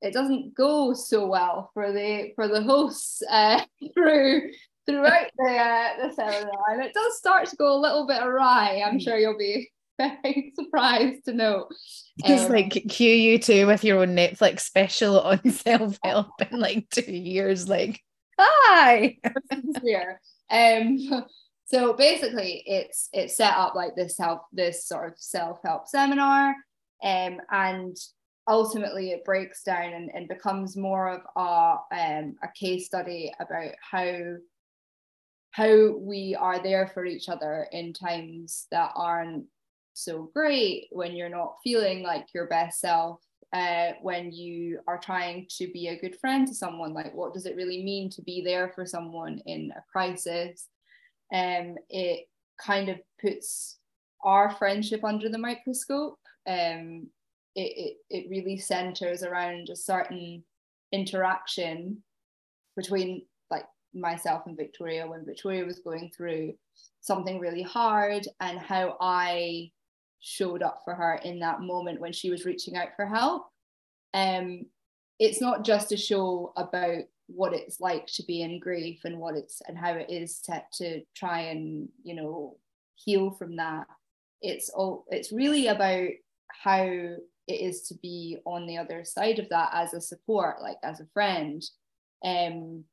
it 0.00 0.14
doesn't 0.14 0.54
go 0.54 0.94
so 0.94 1.26
well 1.26 1.70
for 1.74 1.92
the 1.92 2.32
for 2.34 2.48
the 2.48 2.62
hosts 2.62 3.22
uh, 3.30 3.62
through 3.94 4.50
throughout 4.86 5.30
the 5.36 5.52
uh, 5.52 6.08
the 6.08 6.14
seminar, 6.14 6.64
and 6.72 6.82
it 6.82 6.94
does 6.94 7.18
start 7.18 7.48
to 7.48 7.56
go 7.56 7.76
a 7.76 7.78
little 7.80 8.06
bit 8.06 8.22
awry. 8.22 8.82
I'm 8.84 8.98
sure 8.98 9.18
you'll 9.18 9.38
be 9.38 9.70
very 9.98 10.52
surprised 10.58 11.26
to 11.26 11.34
know. 11.34 11.68
Just 12.24 12.46
Um, 12.46 12.52
like 12.52 12.72
cue 12.88 13.14
you 13.14 13.38
two 13.38 13.66
with 13.66 13.84
your 13.84 14.00
own 14.00 14.16
Netflix 14.16 14.60
special 14.60 15.20
on 15.20 15.50
self-help 15.50 16.30
in 16.50 16.58
like 16.58 16.88
two 16.88 17.12
years, 17.12 17.68
like, 17.68 18.00
hi. 18.38 19.18
here. 19.82 20.18
Um, 20.50 21.26
so 21.70 21.92
basically, 21.92 22.64
it's 22.66 23.08
it's 23.12 23.36
set 23.36 23.54
up 23.54 23.76
like 23.76 23.94
this 23.94 24.16
self 24.16 24.40
this 24.52 24.86
sort 24.86 25.12
of 25.12 25.18
self 25.18 25.60
help 25.64 25.86
seminar, 25.86 26.48
um, 27.04 27.38
and 27.52 27.96
ultimately 28.48 29.12
it 29.12 29.24
breaks 29.24 29.62
down 29.62 29.92
and, 29.92 30.10
and 30.12 30.26
becomes 30.26 30.76
more 30.76 31.08
of 31.10 31.20
a 31.36 31.96
um, 31.96 32.34
a 32.42 32.48
case 32.58 32.86
study 32.86 33.32
about 33.38 33.70
how 33.88 34.34
how 35.52 35.96
we 35.96 36.36
are 36.38 36.60
there 36.60 36.88
for 36.88 37.04
each 37.04 37.28
other 37.28 37.68
in 37.70 37.92
times 37.92 38.66
that 38.72 38.90
aren't 38.96 39.44
so 39.94 40.28
great 40.34 40.88
when 40.90 41.14
you're 41.14 41.28
not 41.28 41.56
feeling 41.62 42.02
like 42.02 42.26
your 42.34 42.48
best 42.48 42.80
self 42.80 43.20
uh, 43.52 43.92
when 44.02 44.32
you 44.32 44.80
are 44.88 44.98
trying 44.98 45.46
to 45.48 45.70
be 45.72 45.86
a 45.88 46.00
good 46.00 46.16
friend 46.20 46.48
to 46.48 46.54
someone 46.54 46.92
like 46.92 47.14
what 47.14 47.32
does 47.32 47.46
it 47.46 47.54
really 47.54 47.84
mean 47.84 48.10
to 48.10 48.22
be 48.22 48.42
there 48.42 48.72
for 48.74 48.84
someone 48.84 49.40
in 49.46 49.72
a 49.76 49.82
crisis 49.92 50.66
um 51.32 51.76
it 51.88 52.28
kind 52.64 52.88
of 52.88 52.98
puts 53.20 53.78
our 54.22 54.50
friendship 54.50 55.04
under 55.04 55.28
the 55.28 55.38
microscope 55.38 56.18
um 56.46 57.06
it, 57.54 57.96
it, 58.10 58.24
it 58.24 58.30
really 58.30 58.56
centers 58.56 59.22
around 59.22 59.68
a 59.68 59.76
certain 59.76 60.42
interaction 60.92 62.02
between 62.76 63.22
like 63.50 63.64
myself 63.94 64.42
and 64.46 64.56
Victoria 64.56 65.06
when 65.06 65.24
Victoria 65.24 65.64
was 65.64 65.80
going 65.80 66.10
through 66.16 66.54
something 67.00 67.38
really 67.38 67.62
hard 67.62 68.26
and 68.40 68.58
how 68.58 68.96
I 69.00 69.70
showed 70.20 70.62
up 70.62 70.82
for 70.84 70.94
her 70.94 71.20
in 71.24 71.40
that 71.40 71.60
moment 71.60 72.00
when 72.00 72.12
she 72.12 72.30
was 72.30 72.44
reaching 72.44 72.76
out 72.76 72.88
for 72.94 73.06
help. 73.06 73.48
Um, 74.14 74.66
it's 75.18 75.40
not 75.40 75.64
just 75.64 75.92
a 75.92 75.96
show 75.96 76.52
about 76.56 77.02
what 77.34 77.54
it's 77.54 77.80
like 77.80 78.06
to 78.06 78.22
be 78.24 78.42
in 78.42 78.60
grief 78.60 79.00
and 79.04 79.18
what 79.18 79.36
it's 79.36 79.60
and 79.66 79.76
how 79.76 79.92
it 79.92 80.10
is 80.10 80.40
to, 80.40 80.62
to 80.72 81.02
try 81.14 81.40
and 81.40 81.88
you 82.02 82.14
know 82.14 82.56
heal 82.94 83.30
from 83.30 83.56
that. 83.56 83.86
It's 84.42 84.70
all 84.70 85.04
it's 85.08 85.32
really 85.32 85.66
about 85.68 86.08
how 86.48 86.84
it 86.84 87.20
is 87.48 87.82
to 87.88 87.94
be 88.02 88.38
on 88.44 88.66
the 88.66 88.78
other 88.78 89.04
side 89.04 89.38
of 89.38 89.48
that 89.48 89.70
as 89.72 89.94
a 89.94 90.00
support, 90.00 90.62
like 90.62 90.78
as 90.82 91.00
a 91.00 91.08
friend. 91.12 91.62
Um, 92.24 92.84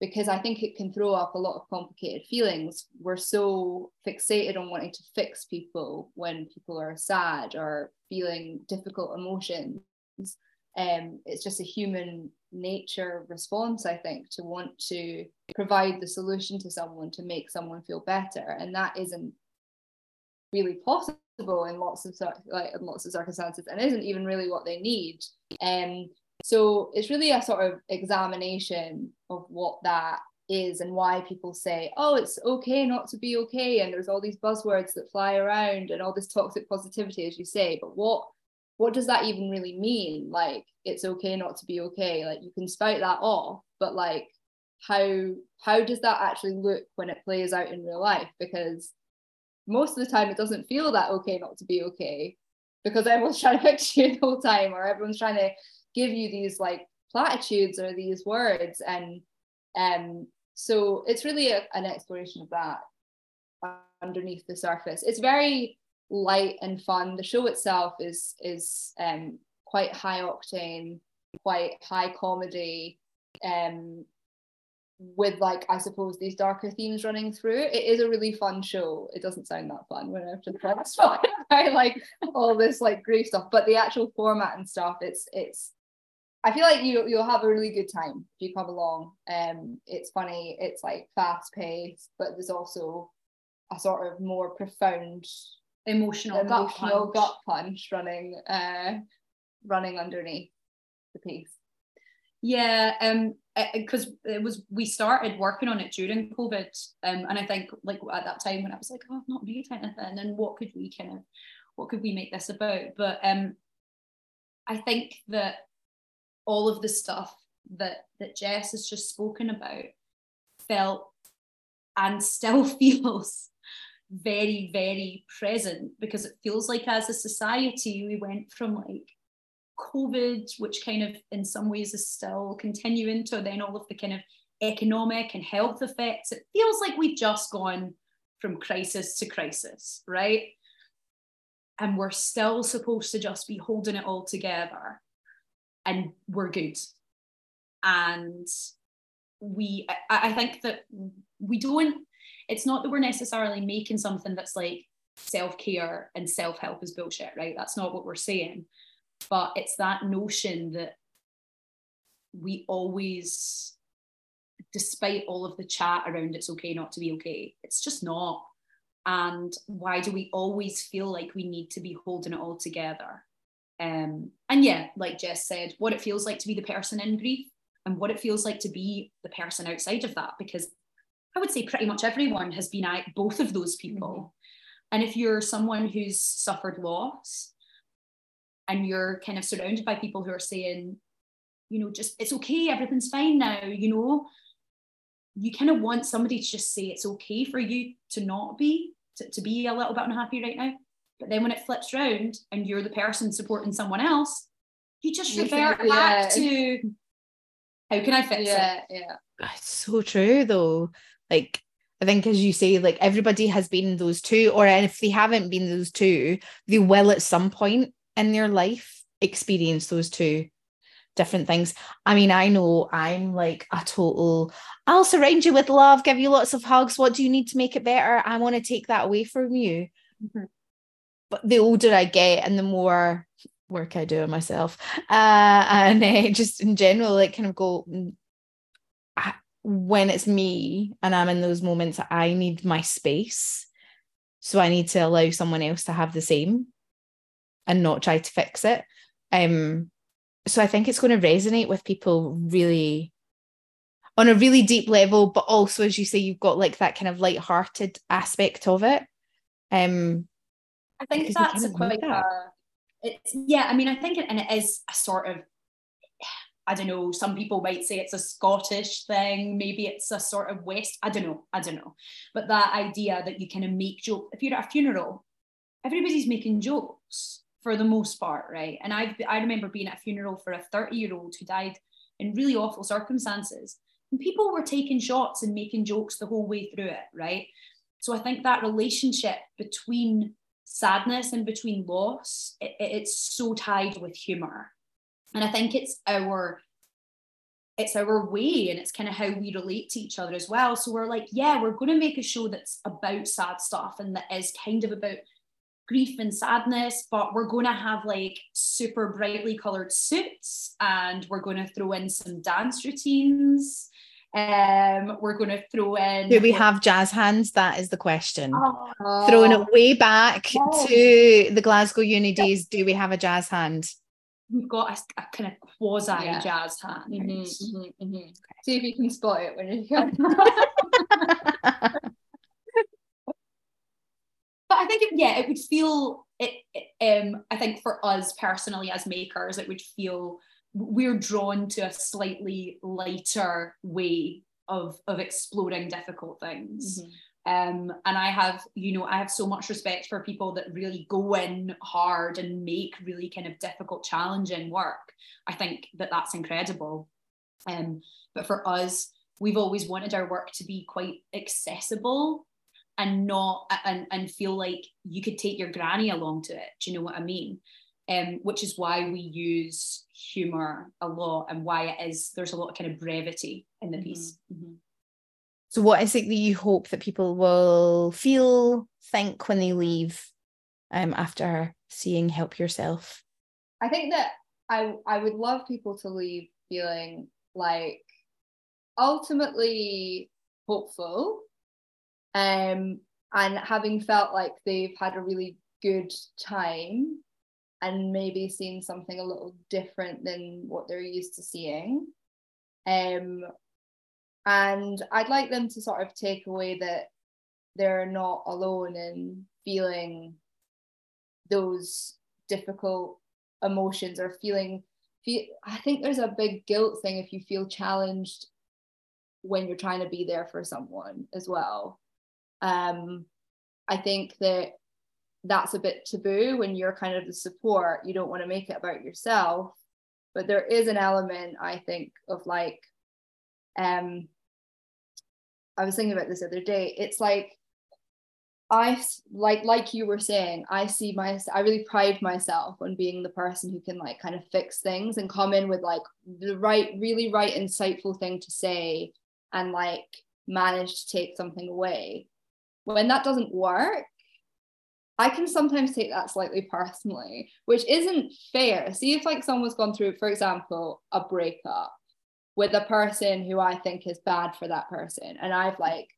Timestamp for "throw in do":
315.70-316.40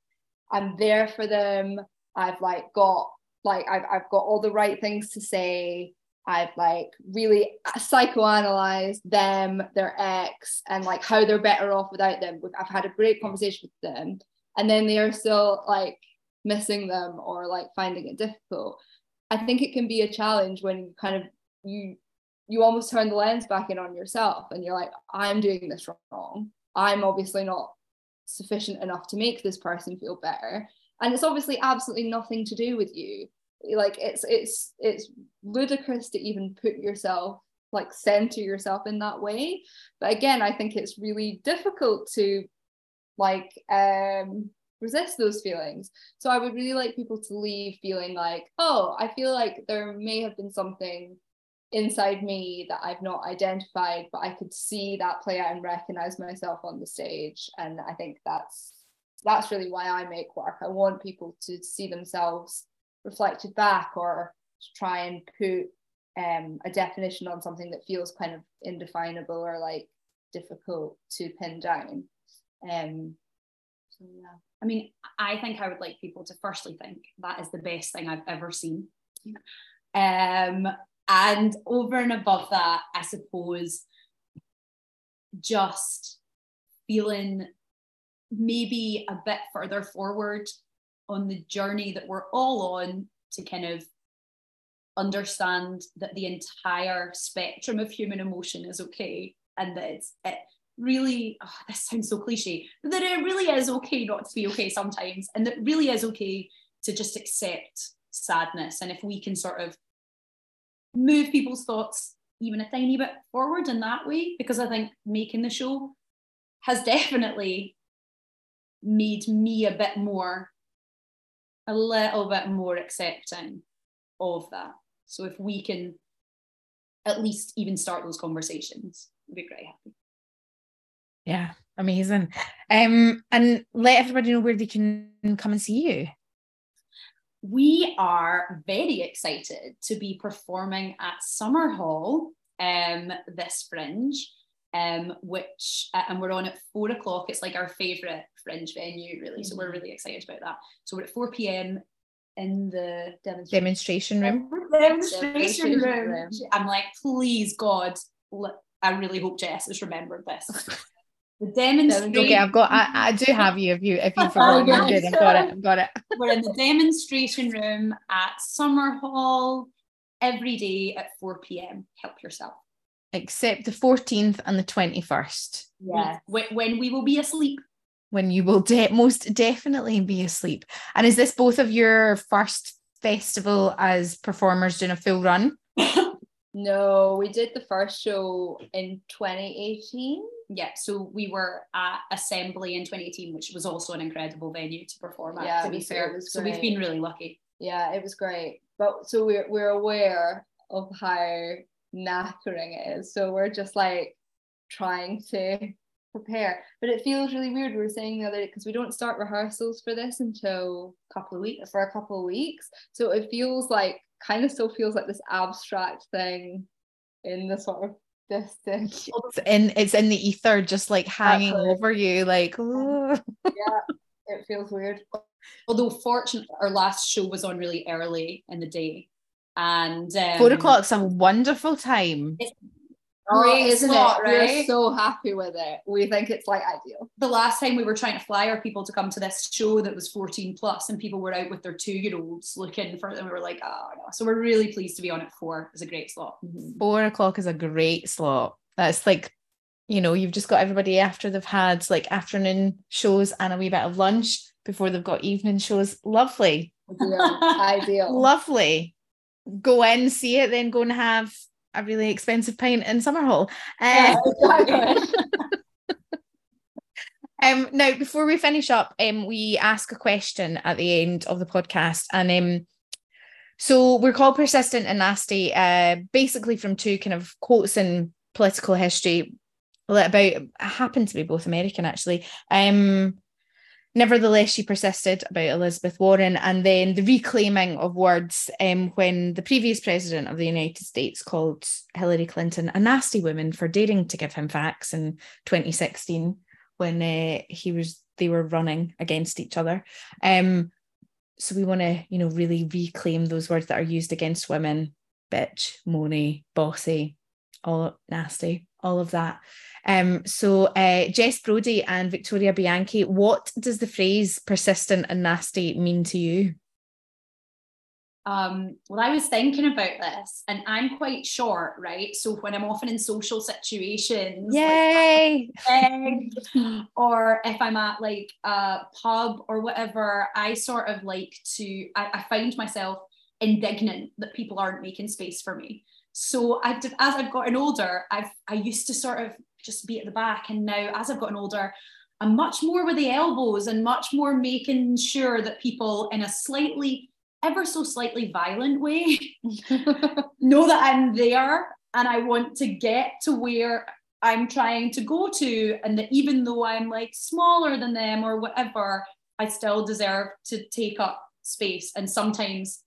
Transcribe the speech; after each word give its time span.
I'm 0.51 0.77
there 0.77 1.09
for 1.09 1.27
them 1.27 1.81
I've 2.17 2.41
like 2.41 2.73
got 2.73 3.11
like 3.45 3.67
I've 3.71 3.83
I've 3.91 4.11
got 4.11 4.25
all 4.25 4.41
the 4.41 4.53
right 4.53 4.81
things 4.81 5.11
to 5.11 5.21
say. 5.21 5.93
I've 6.27 6.57
like 6.57 6.89
really 7.13 7.53
psychoanalyzed 7.77 9.01
them, 9.05 9.63
their 9.75 9.95
ex, 9.99 10.63
and 10.69 10.83
like 10.85 11.05
how 11.05 11.25
they're 11.25 11.39
better 11.39 11.73
off 11.73 11.93
without 11.93 12.21
them. 12.21 12.41
I've 12.59 12.69
had 12.69 12.87
a 12.87 12.93
great 12.97 13.21
conversation 13.21 13.69
with 13.69 13.93
them, 13.93 14.21
and 14.57 14.71
then 14.71 14.87
they 14.87 14.99
are 14.99 15.13
still 15.13 15.65
like 15.69 15.99
missing 16.45 16.89
them 16.89 17.21
or 17.23 17.47
like 17.47 17.67
finding 17.77 18.09
it 18.09 18.17
difficult. 18.17 18.81
I 19.31 19.45
think 19.45 19.61
it 19.61 19.75
can 19.75 19.87
be 19.87 20.01
a 20.01 20.13
challenge 20.13 20.63
when 20.63 20.79
you 20.79 20.95
kind 20.99 21.17
of 21.17 21.23
you 21.63 21.97
you 22.49 22.63
almost 22.63 22.91
turn 22.91 23.09
the 23.09 23.15
lens 23.15 23.47
back 23.47 23.71
in 23.71 23.79
on 23.79 23.95
yourself 23.95 24.47
and 24.51 24.65
you're 24.65 24.75
like, 24.75 24.91
I'm 25.13 25.41
doing 25.41 25.69
this 25.69 25.89
wrong. 26.13 26.51
I'm 26.77 27.05
obviously 27.05 27.45
not 27.45 27.73
sufficient 28.27 28.83
enough 28.83 29.07
to 29.09 29.17
make 29.17 29.43
this 29.43 29.59
person 29.59 29.99
feel 29.99 30.17
better. 30.17 30.69
And 31.01 31.13
it's 31.13 31.25
obviously 31.25 31.59
absolutely 31.61 32.09
nothing 32.09 32.45
to 32.47 32.55
do 32.55 32.77
with 32.77 32.95
you. 32.95 33.29
Like 33.75 33.97
it's 33.99 34.25
it's 34.25 34.75
it's 34.79 35.11
ludicrous 35.43 36.11
to 36.11 36.19
even 36.19 36.57
put 36.61 36.77
yourself 36.77 37.41
like 37.73 37.93
center 37.93 38.41
yourself 38.41 38.83
in 38.87 38.99
that 38.99 39.21
way. 39.21 39.63
But 40.01 40.13
again 40.13 40.43
i 40.43 40.53
think 40.53 40.77
it's 40.77 40.99
really 40.99 41.41
difficult 41.45 42.11
to 42.15 42.45
like 43.17 43.51
um 43.73 44.51
resist 44.83 45.17
those 45.17 45.41
feelings. 45.41 45.91
So 46.19 46.29
i 46.29 46.39
would 46.39 46.55
really 46.55 46.75
like 46.75 46.95
people 46.95 47.21
to 47.23 47.39
leave 47.39 47.79
feeling 47.81 48.15
like 48.15 48.45
oh 48.59 48.97
i 48.99 49.09
feel 49.09 49.33
like 49.33 49.65
there 49.67 49.95
may 49.95 50.21
have 50.21 50.37
been 50.37 50.53
something 50.53 51.17
inside 51.75 52.23
me 52.23 52.67
that 52.69 52.81
i've 52.83 53.03
not 53.03 53.23
identified 53.27 54.07
but 54.13 54.21
i 54.21 54.31
could 54.31 54.55
see 54.55 54.97
that 54.97 55.21
play 55.23 55.41
out 55.41 55.53
and 55.53 55.63
recognize 55.63 56.19
myself 56.19 56.61
on 56.65 56.81
the 56.81 56.87
stage 56.87 57.51
and 57.59 57.79
i 57.89 57.93
think 57.95 58.19
that's 58.25 58.75
that's 59.25 59.51
really 59.51 59.71
why 59.71 59.89
I 59.89 60.07
make 60.09 60.37
work. 60.37 60.57
I 60.63 60.69
want 60.69 61.03
people 61.03 61.37
to 61.43 61.63
see 61.63 61.89
themselves 61.89 62.67
reflected 63.05 63.55
back 63.55 63.93
or 63.97 64.35
try 64.77 65.07
and 65.07 65.23
put 65.39 65.67
um, 66.23 66.59
a 66.65 66.71
definition 66.71 67.27
on 67.27 67.43
something 67.43 67.71
that 67.71 67.85
feels 67.87 68.13
kind 68.13 68.35
of 68.35 68.43
indefinable 68.63 69.37
or 69.37 69.59
like 69.59 69.89
difficult 70.33 70.99
to 71.13 71.31
pin 71.41 71.59
down. 71.59 72.05
Um, 72.71 73.15
so 73.91 74.05
yeah, 74.15 74.37
I 74.63 74.67
mean, 74.67 74.91
I 75.19 75.39
think 75.39 75.61
I 75.61 75.69
would 75.69 75.81
like 75.81 76.01
people 76.01 76.25
to 76.25 76.35
firstly 76.41 76.77
think 76.81 76.99
that 77.19 77.41
is 77.41 77.51
the 77.51 77.59
best 77.59 77.93
thing 77.93 78.09
I've 78.09 78.23
ever 78.29 78.53
seen. 78.53 78.89
Um, 79.95 80.67
and 81.09 81.55
over 81.67 81.97
and 81.97 82.13
above 82.13 82.49
that, 82.51 82.83
I 82.95 83.03
suppose 83.03 83.85
just 85.41 86.19
feeling 86.87 87.47
maybe 88.31 89.07
a 89.09 89.19
bit 89.25 89.39
further 89.53 89.83
forward 89.83 90.49
on 91.09 91.29
the 91.29 91.45
journey 91.49 91.93
that 91.93 92.09
we're 92.09 92.29
all 92.33 92.77
on 92.77 93.07
to 93.33 93.43
kind 93.43 93.65
of 93.65 93.85
understand 94.97 95.83
that 95.97 96.15
the 96.15 96.27
entire 96.27 97.11
spectrum 97.13 97.79
of 97.79 97.91
human 97.91 98.21
emotion 98.21 98.65
is 98.65 98.81
okay 98.81 99.35
and 99.59 99.77
that 99.77 99.91
it's 99.91 100.15
it 100.25 100.37
really 100.79 101.37
oh, 101.43 101.51
this 101.69 101.87
sounds 101.87 102.09
so 102.09 102.19
cliche 102.19 102.67
but 102.83 102.93
that 102.93 103.03
it 103.03 103.25
really 103.25 103.51
is 103.53 103.69
okay 103.69 104.05
not 104.05 104.25
to 104.25 104.35
be 104.35 104.47
okay 104.47 104.69
sometimes 104.69 105.27
and 105.35 105.47
that 105.47 105.57
really 105.63 105.91
is 105.91 106.05
okay 106.05 106.49
to 106.85 106.93
just 106.93 107.17
accept 107.17 107.95
sadness. 108.15 108.81
And 108.81 108.91
if 108.91 109.03
we 109.03 109.21
can 109.21 109.35
sort 109.35 109.61
of 109.61 109.77
move 110.95 111.31
people's 111.31 111.65
thoughts 111.65 112.15
even 112.41 112.61
a 112.61 112.71
tiny 112.71 112.97
bit 112.97 113.11
forward 113.33 113.69
in 113.69 113.81
that 113.81 114.07
way 114.07 114.35
because 114.39 114.59
i 114.59 114.67
think 114.67 114.91
making 115.07 115.43
the 115.43 115.51
show 115.51 115.91
has 116.65 116.83
definitely 116.83 117.77
made 118.83 119.27
me 119.29 119.67
a 119.67 119.73
bit 119.73 119.97
more, 119.97 120.51
a 121.67 121.75
little 121.75 122.29
bit 122.29 122.49
more 122.49 122.77
accepting 122.77 123.63
of 124.21 124.49
that. 124.51 124.73
So 125.07 125.25
if 125.25 125.39
we 125.39 125.63
can 125.63 125.95
at 127.05 127.23
least 127.23 127.53
even 127.57 127.77
start 127.77 128.05
those 128.05 128.19
conversations, 128.19 129.09
I'd 129.29 129.35
be 129.35 129.47
very 129.49 129.67
happy. 129.67 129.95
Yeah, 131.25 131.53
amazing. 131.79 132.33
Um, 132.71 133.23
and 133.31 133.65
let 133.73 133.99
everybody 133.99 134.33
know 134.33 134.41
where 134.41 134.57
they 134.57 134.67
can 134.67 135.11
come 135.39 135.53
and 135.53 135.61
see 135.61 135.83
you. 135.83 136.09
We 137.47 137.95
are 137.99 138.63
very 138.67 139.03
excited 139.03 139.77
to 139.85 139.97
be 139.97 140.19
performing 140.21 140.97
at 140.99 141.17
Summerhall 141.23 142.29
um, 142.59 143.13
this 143.29 143.67
Fringe 143.69 144.17
um, 144.75 145.15
which 145.23 145.89
uh, 145.95 146.03
and 146.09 146.21
we're 146.21 146.33
on 146.33 146.47
at 146.47 146.59
four 146.73 146.91
o'clock. 146.91 147.27
It's 147.29 147.43
like 147.43 147.55
our 147.55 147.69
favourite 147.69 148.25
fringe 148.43 148.75
venue, 148.75 149.21
really. 149.23 149.45
So 149.45 149.57
we're 149.57 149.67
mm-hmm. 149.67 149.75
really 149.75 149.93
excited 149.93 150.25
about 150.25 150.41
that. 150.41 150.57
So 150.83 150.97
we're 150.97 151.05
at 151.05 151.11
four 151.11 151.31
p.m. 151.31 151.81
in 152.37 152.71
the 152.71 153.15
demonstration, 153.25 154.21
demonstration 154.21 154.21
room. 154.21 154.51
Demonstration, 154.73 155.81
room. 155.81 156.09
room. 156.11 156.31
I'm 156.53 156.67
like, 156.67 156.85
please, 157.01 157.57
God, 157.57 157.95
I 158.83 158.91
really 158.99 159.21
hope 159.21 159.39
Jess 159.39 159.69
has 159.69 159.81
remembered 159.81 160.25
this. 160.27 160.69
The 161.45 161.53
demonstration. 161.53 162.17
Okay, 162.17 162.37
I've 162.37 162.53
got. 162.53 162.71
I, 162.71 163.09
I 163.09 163.13
do 163.13 163.33
have 163.33 163.59
you. 163.59 163.75
If 163.75 163.83
you 163.83 163.97
if 163.97 164.15
you 164.17 164.29
forgot, 164.29 164.69
oh, 164.69 164.89
good. 164.89 165.05
I've 165.05 165.13
got 165.13 165.37
it. 165.37 165.53
I've 165.53 165.63
got 165.63 165.79
it. 165.79 165.89
We're 166.19 166.33
in 166.33 166.43
the 166.43 166.55
demonstration 166.57 167.51
room 167.51 167.95
at 168.11 168.33
Summerhall 168.41 169.67
every 170.21 170.57
day 170.57 170.95
at 170.97 171.11
4 171.21 171.39
p.m. 171.41 171.87
Help 172.03 172.23
yourself 172.23 172.55
except 173.15 173.65
the 173.65 173.71
14th 173.71 174.41
and 174.45 174.59
the 174.59 174.65
21st. 174.65 175.65
Yeah, 175.81 176.19
when 176.27 176.79
we 176.79 176.91
will 176.91 177.05
be 177.05 177.19
asleep. 177.19 177.61
When 178.11 178.31
you 178.31 178.45
will 178.45 178.61
de- 178.61 178.93
most 178.93 179.33
definitely 179.35 180.01
be 180.01 180.23
asleep. 180.23 180.65
And 180.95 181.07
is 181.07 181.17
this 181.17 181.35
both 181.35 181.59
of 181.59 181.71
your 181.71 182.17
first 182.17 182.79
festival 183.03 183.75
as 183.79 184.17
performers 184.17 184.79
doing 184.79 184.93
a 184.93 184.97
full 184.97 185.23
run? 185.23 185.57
no, 186.55 187.17
we 187.19 187.29
did 187.29 187.51
the 187.55 187.65
first 187.69 188.01
show 188.01 188.61
in 188.73 189.01
2018. 189.09 190.23
Yeah, 190.55 190.71
so 190.77 191.11
we 191.13 191.29
were 191.29 191.63
at 191.75 191.99
Assembly 192.13 192.77
in 192.77 192.85
2018, 192.85 193.35
which 193.35 193.53
was 193.55 193.67
also 193.67 193.93
an 193.93 194.01
incredible 194.01 194.53
venue 194.53 194.87
to 194.87 194.99
perform 194.99 195.39
at, 195.39 195.47
yeah, 195.47 195.63
to 195.63 195.71
be 195.71 195.81
fair. 195.81 196.21
So 196.21 196.43
we've 196.43 196.61
been 196.61 196.79
really 196.79 197.01
lucky. 197.01 197.41
Yeah, 197.59 197.93
it 197.93 198.03
was 198.03 198.15
great. 198.15 198.61
But 198.79 199.09
so 199.09 199.25
we're 199.25 199.47
we're 199.49 199.71
aware 199.71 200.47
of 200.71 200.91
how 201.01 201.55
knackering 201.95 202.87
it 202.87 202.99
is. 202.99 203.13
So 203.13 203.33
we're 203.33 203.51
just 203.51 203.77
like 203.77 204.17
trying 204.71 205.23
to 205.31 205.73
prepare. 206.13 206.65
But 206.81 206.91
it 206.91 207.03
feels 207.03 207.33
really 207.33 207.53
weird. 207.53 207.73
We 207.73 207.79
were 207.79 207.89
saying 207.89 208.21
the 208.21 208.29
other 208.29 208.39
day 208.39 208.47
because 208.47 208.67
we 208.67 208.73
don't 208.73 208.95
start 208.95 209.19
rehearsals 209.19 209.81
for 209.83 209.95
this 209.95 210.21
until 210.21 210.95
a 211.11 211.15
couple 211.15 211.37
of 211.37 211.43
weeks. 211.43 211.71
For 211.71 211.83
a 211.83 211.93
couple 211.93 212.21
of 212.21 212.27
weeks. 212.27 212.71
So 212.93 213.11
it 213.11 213.29
feels 213.31 213.71
like 213.71 214.01
kind 214.25 214.45
of 214.45 214.51
still 214.51 214.69
feels 214.69 214.95
like 214.95 215.07
this 215.07 215.21
abstract 215.31 216.07
thing 216.11 216.67
in 217.25 217.49
the 217.49 217.59
sort 217.59 217.85
of 217.85 217.97
distant. 218.29 219.09
It's 219.09 219.39
in 219.47 219.73
it's 219.77 219.95
in 219.95 220.09
the 220.09 220.29
ether, 220.29 220.63
just 220.63 220.91
like 220.91 221.07
hanging 221.07 221.55
over 221.55 221.91
you, 221.91 222.25
like 222.25 222.59
"Ooh." 222.59 223.13
yeah, 223.45 223.81
it 224.27 224.45
feels 224.47 224.71
weird. 224.71 225.01
Although 225.69 225.91
fortunately, 225.91 226.49
our 226.61 226.71
last 226.71 227.09
show 227.09 227.27
was 227.27 227.45
on 227.45 227.59
really 227.59 227.85
early 227.89 228.45
in 228.49 228.61
the 228.61 228.69
day, 228.69 229.09
and 229.57 230.15
um, 230.17 230.39
four 230.39 230.53
o'clock's 230.53 230.93
a 230.93 230.99
wonderful 230.99 231.77
time. 231.77 232.39
Oh, 233.31 233.43
great 233.43 233.67
isn't 233.69 233.89
slot, 233.89 234.21
it? 234.25 234.27
We're 234.27 234.65
so 234.65 234.93
happy 234.93 235.35
with 235.35 235.55
it. 235.57 235.81
We 235.87 236.07
think 236.07 236.31
it's 236.31 236.47
like 236.47 236.63
ideal. 236.63 237.11
the 237.19 237.29
last 237.29 237.61
time 237.61 237.77
we 237.77 237.85
were 237.85 237.95
trying 237.95 238.19
to 238.19 238.25
flyer 238.25 238.61
people 238.61 238.85
to 238.85 238.93
come 238.93 239.09
to 239.11 239.21
this 239.21 239.51
show 239.53 239.81
that 239.81 239.95
was 239.95 240.09
14 240.09 240.57
plus 240.59 240.91
and 240.91 240.99
people 240.99 241.21
were 241.21 241.35
out 241.35 241.51
with 241.51 241.63
their 241.63 241.73
two-year-olds 241.73 242.55
looking 242.57 242.99
for 242.99 243.15
them 243.15 243.25
we 243.25 243.31
were 243.31 243.41
like 243.41 243.61
oh 243.65 243.89
no 243.97 244.05
so 244.13 244.25
we're 244.25 244.39
really 244.39 244.73
pleased 244.73 244.97
to 244.97 245.03
be 245.03 245.11
on 245.11 245.21
at 245.21 245.33
four 245.33 245.71
it's 245.73 245.83
a 245.83 245.87
great 245.87 246.11
slot 246.11 246.39
mm-hmm. 246.45 246.79
Four 246.79 247.05
o'clock 247.05 247.39
is 247.39 247.47
a 247.47 247.55
great 247.55 248.09
slot. 248.09 248.57
That's 248.77 249.07
like, 249.07 249.33
you 249.89 250.01
know, 250.01 250.13
you've 250.13 250.33
just 250.33 250.49
got 250.49 250.61
everybody 250.61 250.99
after 250.99 251.31
they've 251.31 251.45
had 251.45 251.89
like 251.91 252.11
afternoon 252.11 252.79
shows 252.89 253.33
and 253.33 253.53
a 253.53 253.57
wee 253.57 253.69
bit 253.69 253.83
of 253.83 253.99
lunch 253.99 254.41
before 254.65 254.91
they've 254.91 255.05
got 255.05 255.25
evening 255.25 255.59
shows. 255.59 255.99
Lovely. 256.05 256.73
Ideal. 256.91 257.41
ideal. 257.61 258.13
Lovely. 258.21 258.95
Go 259.61 259.83
in, 259.83 260.11
see 260.11 260.39
it, 260.39 260.51
then 260.51 260.71
go 260.71 260.83
and 260.83 260.93
have 260.93 261.33
a 261.75 261.83
really 261.83 262.11
expensive 262.11 262.59
pint 262.59 262.85
in 262.87 262.99
Summerhall. 262.99 263.51
Uh, 263.81 264.17
Yeah. 264.67 265.05
Um, 267.43 267.69
now, 267.73 267.95
before 267.99 268.25
we 268.25 268.39
finish 268.39 268.71
up, 268.71 268.95
um, 268.99 269.27
we 269.27 269.59
ask 269.59 269.93
a 269.93 269.97
question 269.97 270.57
at 270.65 270.79
the 270.79 271.03
end 271.03 271.27
of 271.27 271.39
the 271.39 271.45
podcast, 271.45 272.07
and 272.11 272.31
um, 272.31 272.67
so 273.59 273.97
we're 273.97 274.15
called 274.15 274.37
persistent 274.37 274.87
and 274.87 274.99
nasty, 274.99 275.53
uh, 275.53 275.97
basically 276.11 276.57
from 276.57 276.75
two 276.75 276.99
kind 276.99 277.13
of 277.13 277.39
quotes 277.41 277.77
in 277.77 278.15
political 278.35 278.75
history 278.75 279.35
about 279.89 280.33
happen 280.59 281.05
to 281.05 281.15
be 281.15 281.23
both 281.23 281.47
American 281.47 281.85
actually. 281.85 282.25
Um, 282.51 283.19
nevertheless, 283.95 284.51
she 284.51 284.63
persisted 284.63 285.25
about 285.29 285.49
Elizabeth 285.49 285.99
Warren, 286.01 286.37
and 286.37 286.65
then 286.65 286.95
the 286.95 287.03
reclaiming 287.03 287.77
of 287.79 287.95
words 287.95 288.51
um, 288.61 288.91
when 288.91 289.35
the 289.35 289.43
previous 289.43 289.81
president 289.81 290.29
of 290.29 290.37
the 290.37 290.47
United 290.47 290.85
States 290.85 291.23
called 291.23 291.67
Hillary 291.95 292.27
Clinton 292.27 292.71
a 292.75 292.81
nasty 292.81 293.21
woman 293.21 293.53
for 293.53 293.69
daring 293.69 294.09
to 294.09 294.17
give 294.17 294.35
him 294.35 294.49
facts 294.49 294.93
in 294.93 295.19
2016 295.47 296.37
when 296.77 297.03
uh, 297.03 297.43
he 297.49 297.73
was 297.73 298.01
they 298.17 298.29
were 298.29 298.47
running 298.47 298.95
against 298.99 299.41
each 299.41 299.57
other. 299.57 299.85
Um, 300.23 300.71
so 301.39 301.57
we 301.57 301.65
want 301.65 301.81
to, 301.81 302.05
you 302.09 302.19
know, 302.19 302.29
really 302.29 302.69
reclaim 302.73 303.27
those 303.27 303.51
words 303.51 303.67
that 303.67 303.79
are 303.79 303.83
used 303.83 304.13
against 304.13 304.49
women, 304.49 304.95
bitch, 305.33 305.75
moany, 305.87 306.45
bossy, 306.55 307.17
all 307.65 307.99
nasty, 308.09 308.67
all 308.85 309.01
of 309.01 309.11
that. 309.11 309.41
Um, 309.87 310.25
so 310.25 310.67
uh, 310.67 311.09
Jess 311.09 311.41
Brodie 311.41 311.83
and 311.83 312.11
Victoria 312.11 312.53
Bianchi, 312.53 313.05
what 313.05 313.53
does 313.59 313.79
the 313.79 313.87
phrase 313.87 314.39
persistent 314.39 315.07
and 315.09 315.23
nasty 315.23 315.79
mean 315.79 316.05
to 316.05 316.19
you? 316.19 316.55
um 318.27 318.75
well 318.89 319.01
i 319.01 319.13
was 319.13 319.27
thinking 319.27 319.71
about 319.71 320.01
this 320.01 320.45
and 320.49 320.63
i'm 320.67 320.97
quite 320.97 321.27
short 321.27 321.75
right 321.79 322.17
so 322.17 322.37
when 322.37 322.55
i'm 322.55 322.65
often 322.65 322.89
in 322.89 322.99
social 322.99 323.39
situations 323.39 324.47
like, 324.47 324.55
Yay! 324.55 325.51
egg, 325.69 326.33
or 326.97 327.41
if 327.45 327.61
I'm 327.61 327.77
at 327.77 328.01
like 328.01 328.33
a 328.45 328.81
pub 329.03 329.45
or 329.49 329.61
whatever, 329.61 330.29
I 330.35 330.55
sort 330.55 330.89
of 330.89 331.05
like 331.05 331.37
to, 331.57 331.89
I, 331.97 332.11
I 332.15 332.25
find 332.29 332.57
myself 332.57 332.99
indignant 333.41 334.11
that 334.19 334.35
people 334.35 334.59
aren't 334.59 334.83
making 334.83 335.09
space 335.09 335.43
for 335.43 335.55
me. 335.55 335.85
So 336.17 336.61
I've, 336.63 336.85
as 337.01 337.17
I've 337.17 337.33
gotten 337.33 337.57
older, 337.57 338.05
I've, 338.09 338.31
I 338.47 338.55
used 338.55 338.87
to 338.87 338.95
sort 338.95 339.21
of 339.21 339.33
just 339.61 339.85
be 339.85 339.99
at 339.99 340.07
the 340.07 340.13
back. 340.13 340.49
And 340.49 340.65
now 340.65 340.93
as 340.95 341.11
I've 341.11 341.19
gotten 341.19 341.37
older, 341.37 341.75
I'm 342.21 342.37
much 342.37 342.63
more 342.63 342.87
with 342.87 342.97
the 342.97 343.11
elbows 343.11 343.67
and 343.67 343.83
much 343.83 344.09
more 344.13 344.37
making 344.37 344.97
sure 344.97 345.43
that 345.43 345.61
people 345.61 346.09
in 346.13 346.23
a 346.23 346.29
slightly, 346.29 347.11
ever 347.43 347.67
so 347.67 347.83
slightly 347.83 348.31
violent 348.33 348.81
way 348.81 349.19
know 350.41 350.69
that 350.69 350.83
I'm 350.85 351.17
there 351.17 351.67
and 351.95 352.07
I 352.07 352.19
want 352.19 352.57
to 352.59 352.69
get 352.69 353.15
to 353.23 353.33
where 353.35 353.85
I'm 354.23 354.47
trying 354.47 354.93
to 354.93 355.01
go 355.01 355.29
to. 355.31 355.79
And 355.83 355.99
that 355.99 356.13
even 356.13 356.45
though 356.45 356.65
I'm 356.65 356.89
like 356.89 357.11
smaller 357.13 357.77
than 357.77 357.93
them 357.93 358.23
or 358.23 358.39
whatever, 358.39 359.05
I 359.41 359.49
still 359.49 359.85
deserve 359.85 360.29
to 360.47 360.65
take 360.69 361.01
up 361.01 361.21
space. 361.43 361.91
And 361.97 362.09
sometimes 362.09 362.85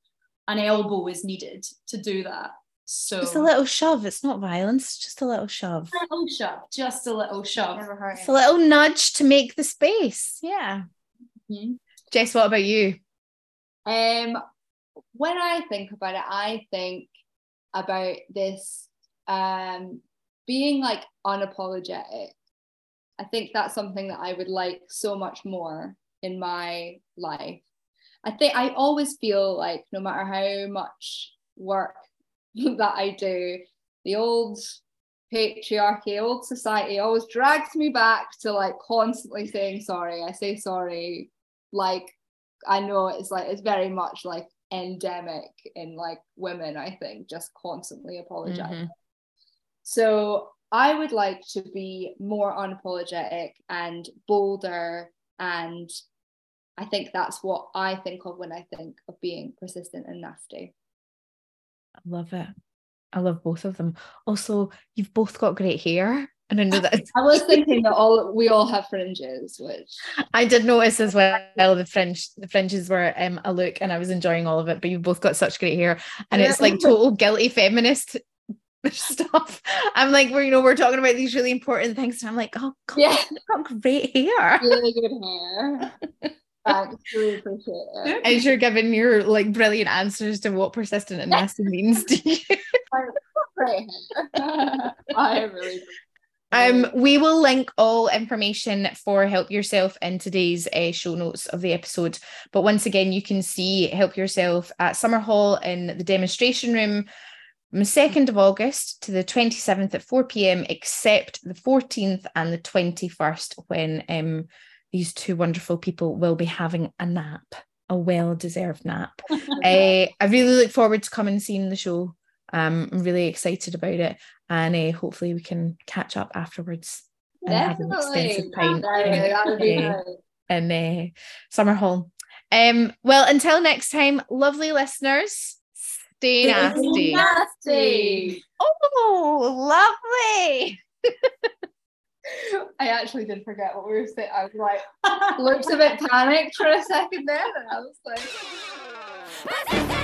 an 0.48 0.60
elbow 0.60 1.08
is 1.08 1.26
needed 1.26 1.66
to 1.88 1.98
do 1.98 2.24
that. 2.24 2.52
So 2.90 3.20
Just 3.20 3.36
a 3.36 3.42
little 3.42 3.66
shove. 3.66 4.06
It's 4.06 4.24
not 4.24 4.40
violence, 4.40 4.98
just 4.98 5.22
a 5.22 5.26
little 5.26 5.48
shove. 5.48 5.92
little 6.10 6.26
shove, 6.26 6.60
just 6.72 7.06
a 7.06 7.14
little 7.14 7.44
shove. 7.44 7.76
Never 7.76 7.98
heard 7.98 8.18
It's 8.18 8.30
a 8.30 8.32
little 8.32 8.58
nudge 8.60 9.12
to 9.14 9.26
make 9.26 9.56
the 9.56 9.66
space. 9.66 10.40
Yeah. 10.42 10.84
Mhm. 11.52 11.80
Jess, 12.12 12.34
what 12.34 12.48
about 12.48 12.64
you? 12.64 13.00
Um, 13.86 14.38
when 15.12 15.38
I 15.38 15.66
think 15.68 15.92
about 15.92 16.16
it, 16.16 16.24
I 16.26 16.66
think 16.72 17.10
about 17.74 18.16
this 18.30 18.88
um 19.28 20.02
being 20.46 20.82
like 20.82 21.04
unapologetic. 21.26 22.30
I 23.20 23.26
think 23.26 23.52
that's 23.54 23.76
something 23.76 24.08
that 24.08 24.20
I 24.22 24.32
would 24.32 24.48
like 24.48 24.84
so 24.88 25.18
much 25.18 25.44
more 25.44 25.94
in 26.22 26.40
my 26.40 27.02
life. 27.18 27.60
I 28.24 28.32
think 28.32 28.56
I 28.56 28.70
always 28.70 29.18
feel 29.18 29.58
like 29.58 29.84
no 29.92 30.00
matter 30.00 30.24
how 30.24 30.72
much 30.72 31.34
work 31.58 31.96
that 32.78 32.94
I 32.96 33.16
do, 33.18 33.60
the 34.06 34.16
old 34.16 34.60
patriarchy, 35.34 36.22
old 36.22 36.46
society 36.46 37.00
always 37.00 37.26
drags 37.32 37.76
me 37.76 37.90
back 37.90 38.28
to 38.42 38.52
like 38.52 38.76
constantly 38.80 39.48
saying 39.48 39.82
sorry. 39.82 40.24
I 40.24 40.32
say 40.32 40.56
sorry 40.56 41.32
like 41.74 42.14
I 42.66 42.80
know 42.80 43.08
it's 43.08 43.32
like 43.32 43.48
it's 43.48 43.62
very 43.62 43.90
much 43.90 44.22
like 44.26 44.48
endemic 44.72 45.52
in 45.76 45.96
like 45.96 46.20
women, 46.36 46.78
I 46.78 46.98
think, 47.00 47.30
just 47.30 47.52
constantly 47.54 48.20
apologizing. 48.20 48.88
Mhm. 48.88 48.90
So 49.84 50.50
I 50.72 50.96
would 50.96 51.12
like 51.12 51.42
to 51.54 51.62
be 51.62 52.16
more 52.20 52.54
unapologetic 52.54 53.52
and 53.70 54.08
bolder 54.28 55.12
and 55.40 55.90
I 56.78 56.86
think 56.86 57.10
that's 57.14 57.44
what 57.44 57.70
I 57.74 57.96
think 57.96 58.26
of 58.26 58.38
when 58.38 58.52
I 58.52 58.68
think 58.76 58.98
of 59.08 59.20
being 59.22 59.54
persistent 59.60 60.06
and 60.08 60.22
nasty. 60.22 60.76
I 61.98 62.02
love 62.06 62.34
it. 62.34 62.48
I 63.14 63.20
love 63.20 63.44
both 63.44 63.66
of 63.66 63.78
them. 63.78 63.96
Also, 64.26 64.72
you've 64.96 65.14
both 65.14 65.40
got 65.40 65.56
great 65.56 65.82
hair. 65.82 66.30
And 66.50 66.62
I 66.62 66.64
know 66.64 66.80
that 66.80 66.94
I 67.16 67.22
was 67.22 67.42
thinking 67.44 67.84
that 67.84 67.92
all 67.92 68.34
we 68.34 68.48
all 68.48 68.68
have 68.68 68.88
fringes, 68.88 69.60
which 69.60 69.94
I 70.34 70.46
did 70.46 70.64
notice 70.64 71.00
as 71.00 71.14
well 71.14 71.76
the 71.76 71.86
fringe 71.86 72.30
the 72.38 72.48
fringes 72.48 72.90
were 72.90 73.14
um, 73.18 73.42
a 73.44 73.52
look 73.52 73.80
and 73.82 73.92
I 73.92 73.98
was 73.98 74.10
enjoying 74.10 74.48
all 74.48 74.60
of 74.60 74.70
it, 74.70 74.80
but 74.80 74.90
you've 74.90 75.02
both 75.02 75.20
got 75.20 75.36
such 75.36 75.60
great 75.60 75.78
hair. 75.78 76.00
And 76.32 76.42
it's 76.42 76.62
like 76.62 76.80
total 76.80 77.12
guilty 77.12 77.50
feminist 77.50 78.16
stuff. 78.92 79.62
I'm 79.96 80.12
like, 80.12 80.30
we're 80.30 80.44
you 80.44 80.52
know, 80.52 80.62
we're 80.62 80.76
talking 80.78 81.00
about 81.00 81.16
these 81.16 81.36
really 81.36 81.52
important 81.52 81.98
things. 81.98 82.22
And 82.22 82.30
I'm 82.30 82.38
like, 82.38 82.54
oh 82.56 82.74
god, 82.88 82.98
yeah, 82.98 83.18
you've 83.30 83.66
got 83.66 83.82
great 83.82 84.16
hair. 84.16 84.60
really 84.62 84.94
good 84.94 85.12
hair. 85.22 86.32
Thanks, 86.68 87.04
really 87.16 87.36
appreciate 87.36 87.86
it. 88.06 88.26
As 88.26 88.46
you're 88.46 88.58
giving 88.58 88.94
your 88.94 89.24
like 89.24 89.54
brilliant 89.54 89.90
answers 89.90 90.42
to 90.42 90.50
what 90.52 90.74
persistent 90.74 91.22
and 91.22 91.32
nasty 91.32 91.64
means 91.66 92.04
to 92.06 92.30
you. 92.30 92.38
I 95.16 95.44
really 95.44 95.82
Um, 96.52 96.88
we 96.94 97.18
will 97.18 97.42
link 97.42 97.72
all 97.78 98.08
information 98.08 98.88
for 99.04 99.26
Help 99.26 99.52
Yourself 99.52 99.98
in 100.02 100.20
today's 100.20 100.68
uh, 100.68 100.92
show 100.92 101.16
notes 101.16 101.48
of 101.48 101.62
the 101.62 101.74
episode. 101.74 102.20
But 102.54 102.62
once 102.62 102.86
again, 102.86 103.12
you 103.12 103.22
can 103.22 103.42
see 103.42 103.88
Help 103.88 104.16
Yourself 104.16 104.72
at 104.80 104.96
Summerhall 104.96 105.62
in 105.64 105.88
the 105.88 106.04
demonstration 106.04 106.74
room 106.74 107.06
from 107.70 107.80
the 107.80 107.86
2nd 107.86 108.30
of 108.30 108.38
August 108.38 109.04
to 109.04 109.12
the 109.12 109.26
27th 109.26 109.94
at 109.94 110.04
4 110.04 110.24
pm, 110.24 110.66
except 110.70 111.44
the 111.44 111.54
14th 111.54 112.26
and 112.36 112.54
the 112.54 112.58
21st, 112.58 113.56
when 113.68 114.04
um, 114.08 114.48
these 114.92 115.14
two 115.14 115.36
wonderful 115.36 115.78
people 115.78 116.16
will 116.16 116.36
be 116.36 116.46
having 116.46 116.92
a 117.00 117.06
nap, 117.06 117.56
a 117.90 117.96
well 117.96 118.36
deserved 118.36 118.86
nap. 118.86 119.22
uh, 119.32 119.38
I 119.64 120.26
really 120.30 120.56
look 120.56 120.72
forward 120.72 121.04
to 121.04 121.10
coming 121.10 121.36
and 121.36 121.44
seeing 121.44 121.70
the 121.70 121.76
show. 121.76 122.16
Um, 122.54 122.90
I'm 122.92 123.04
really 123.04 123.28
excited 123.28 123.76
about 123.76 123.94
it, 123.94 124.18
and 124.50 124.76
uh, 124.76 124.98
hopefully 124.98 125.34
we 125.34 125.42
can 125.42 125.78
catch 125.86 126.16
up 126.16 126.32
afterwards 126.34 127.04
and 127.46 127.54
have 127.54 127.80
an 127.80 127.92
extensive 127.92 128.52
pint 128.54 128.84
Definitely. 128.84 129.52
Would 129.52 129.60
be 129.60 129.74
in, 129.74 130.70
in 130.70 130.72
uh, 130.72 131.08
Summerhall. 131.54 132.10
Um, 132.52 132.94
well, 133.04 133.26
until 133.28 133.62
next 133.62 133.90
time, 133.90 134.22
lovely 134.30 134.72
listeners, 134.72 135.58
stay 135.74 136.48
nasty. 136.48 137.14
Nasty. 137.14 138.44
Oh, 138.60 139.92
lovely. 140.56 140.80
I 142.80 142.90
actually 142.90 143.26
did 143.26 143.44
forget 143.44 143.76
what 143.76 143.88
we 143.88 143.94
were 143.94 144.08
saying. 144.08 144.30
I 144.34 144.44
was 144.46 144.54
like, 144.56 144.82
looked 145.40 145.72
a 145.72 145.78
bit 145.78 146.00
panicked 146.10 146.56
for 146.56 146.68
a 146.68 146.82
second 146.84 147.26
there, 147.26 147.46
and 147.56 147.68
I 147.72 147.80
was 147.80 148.00
like. 148.06 149.94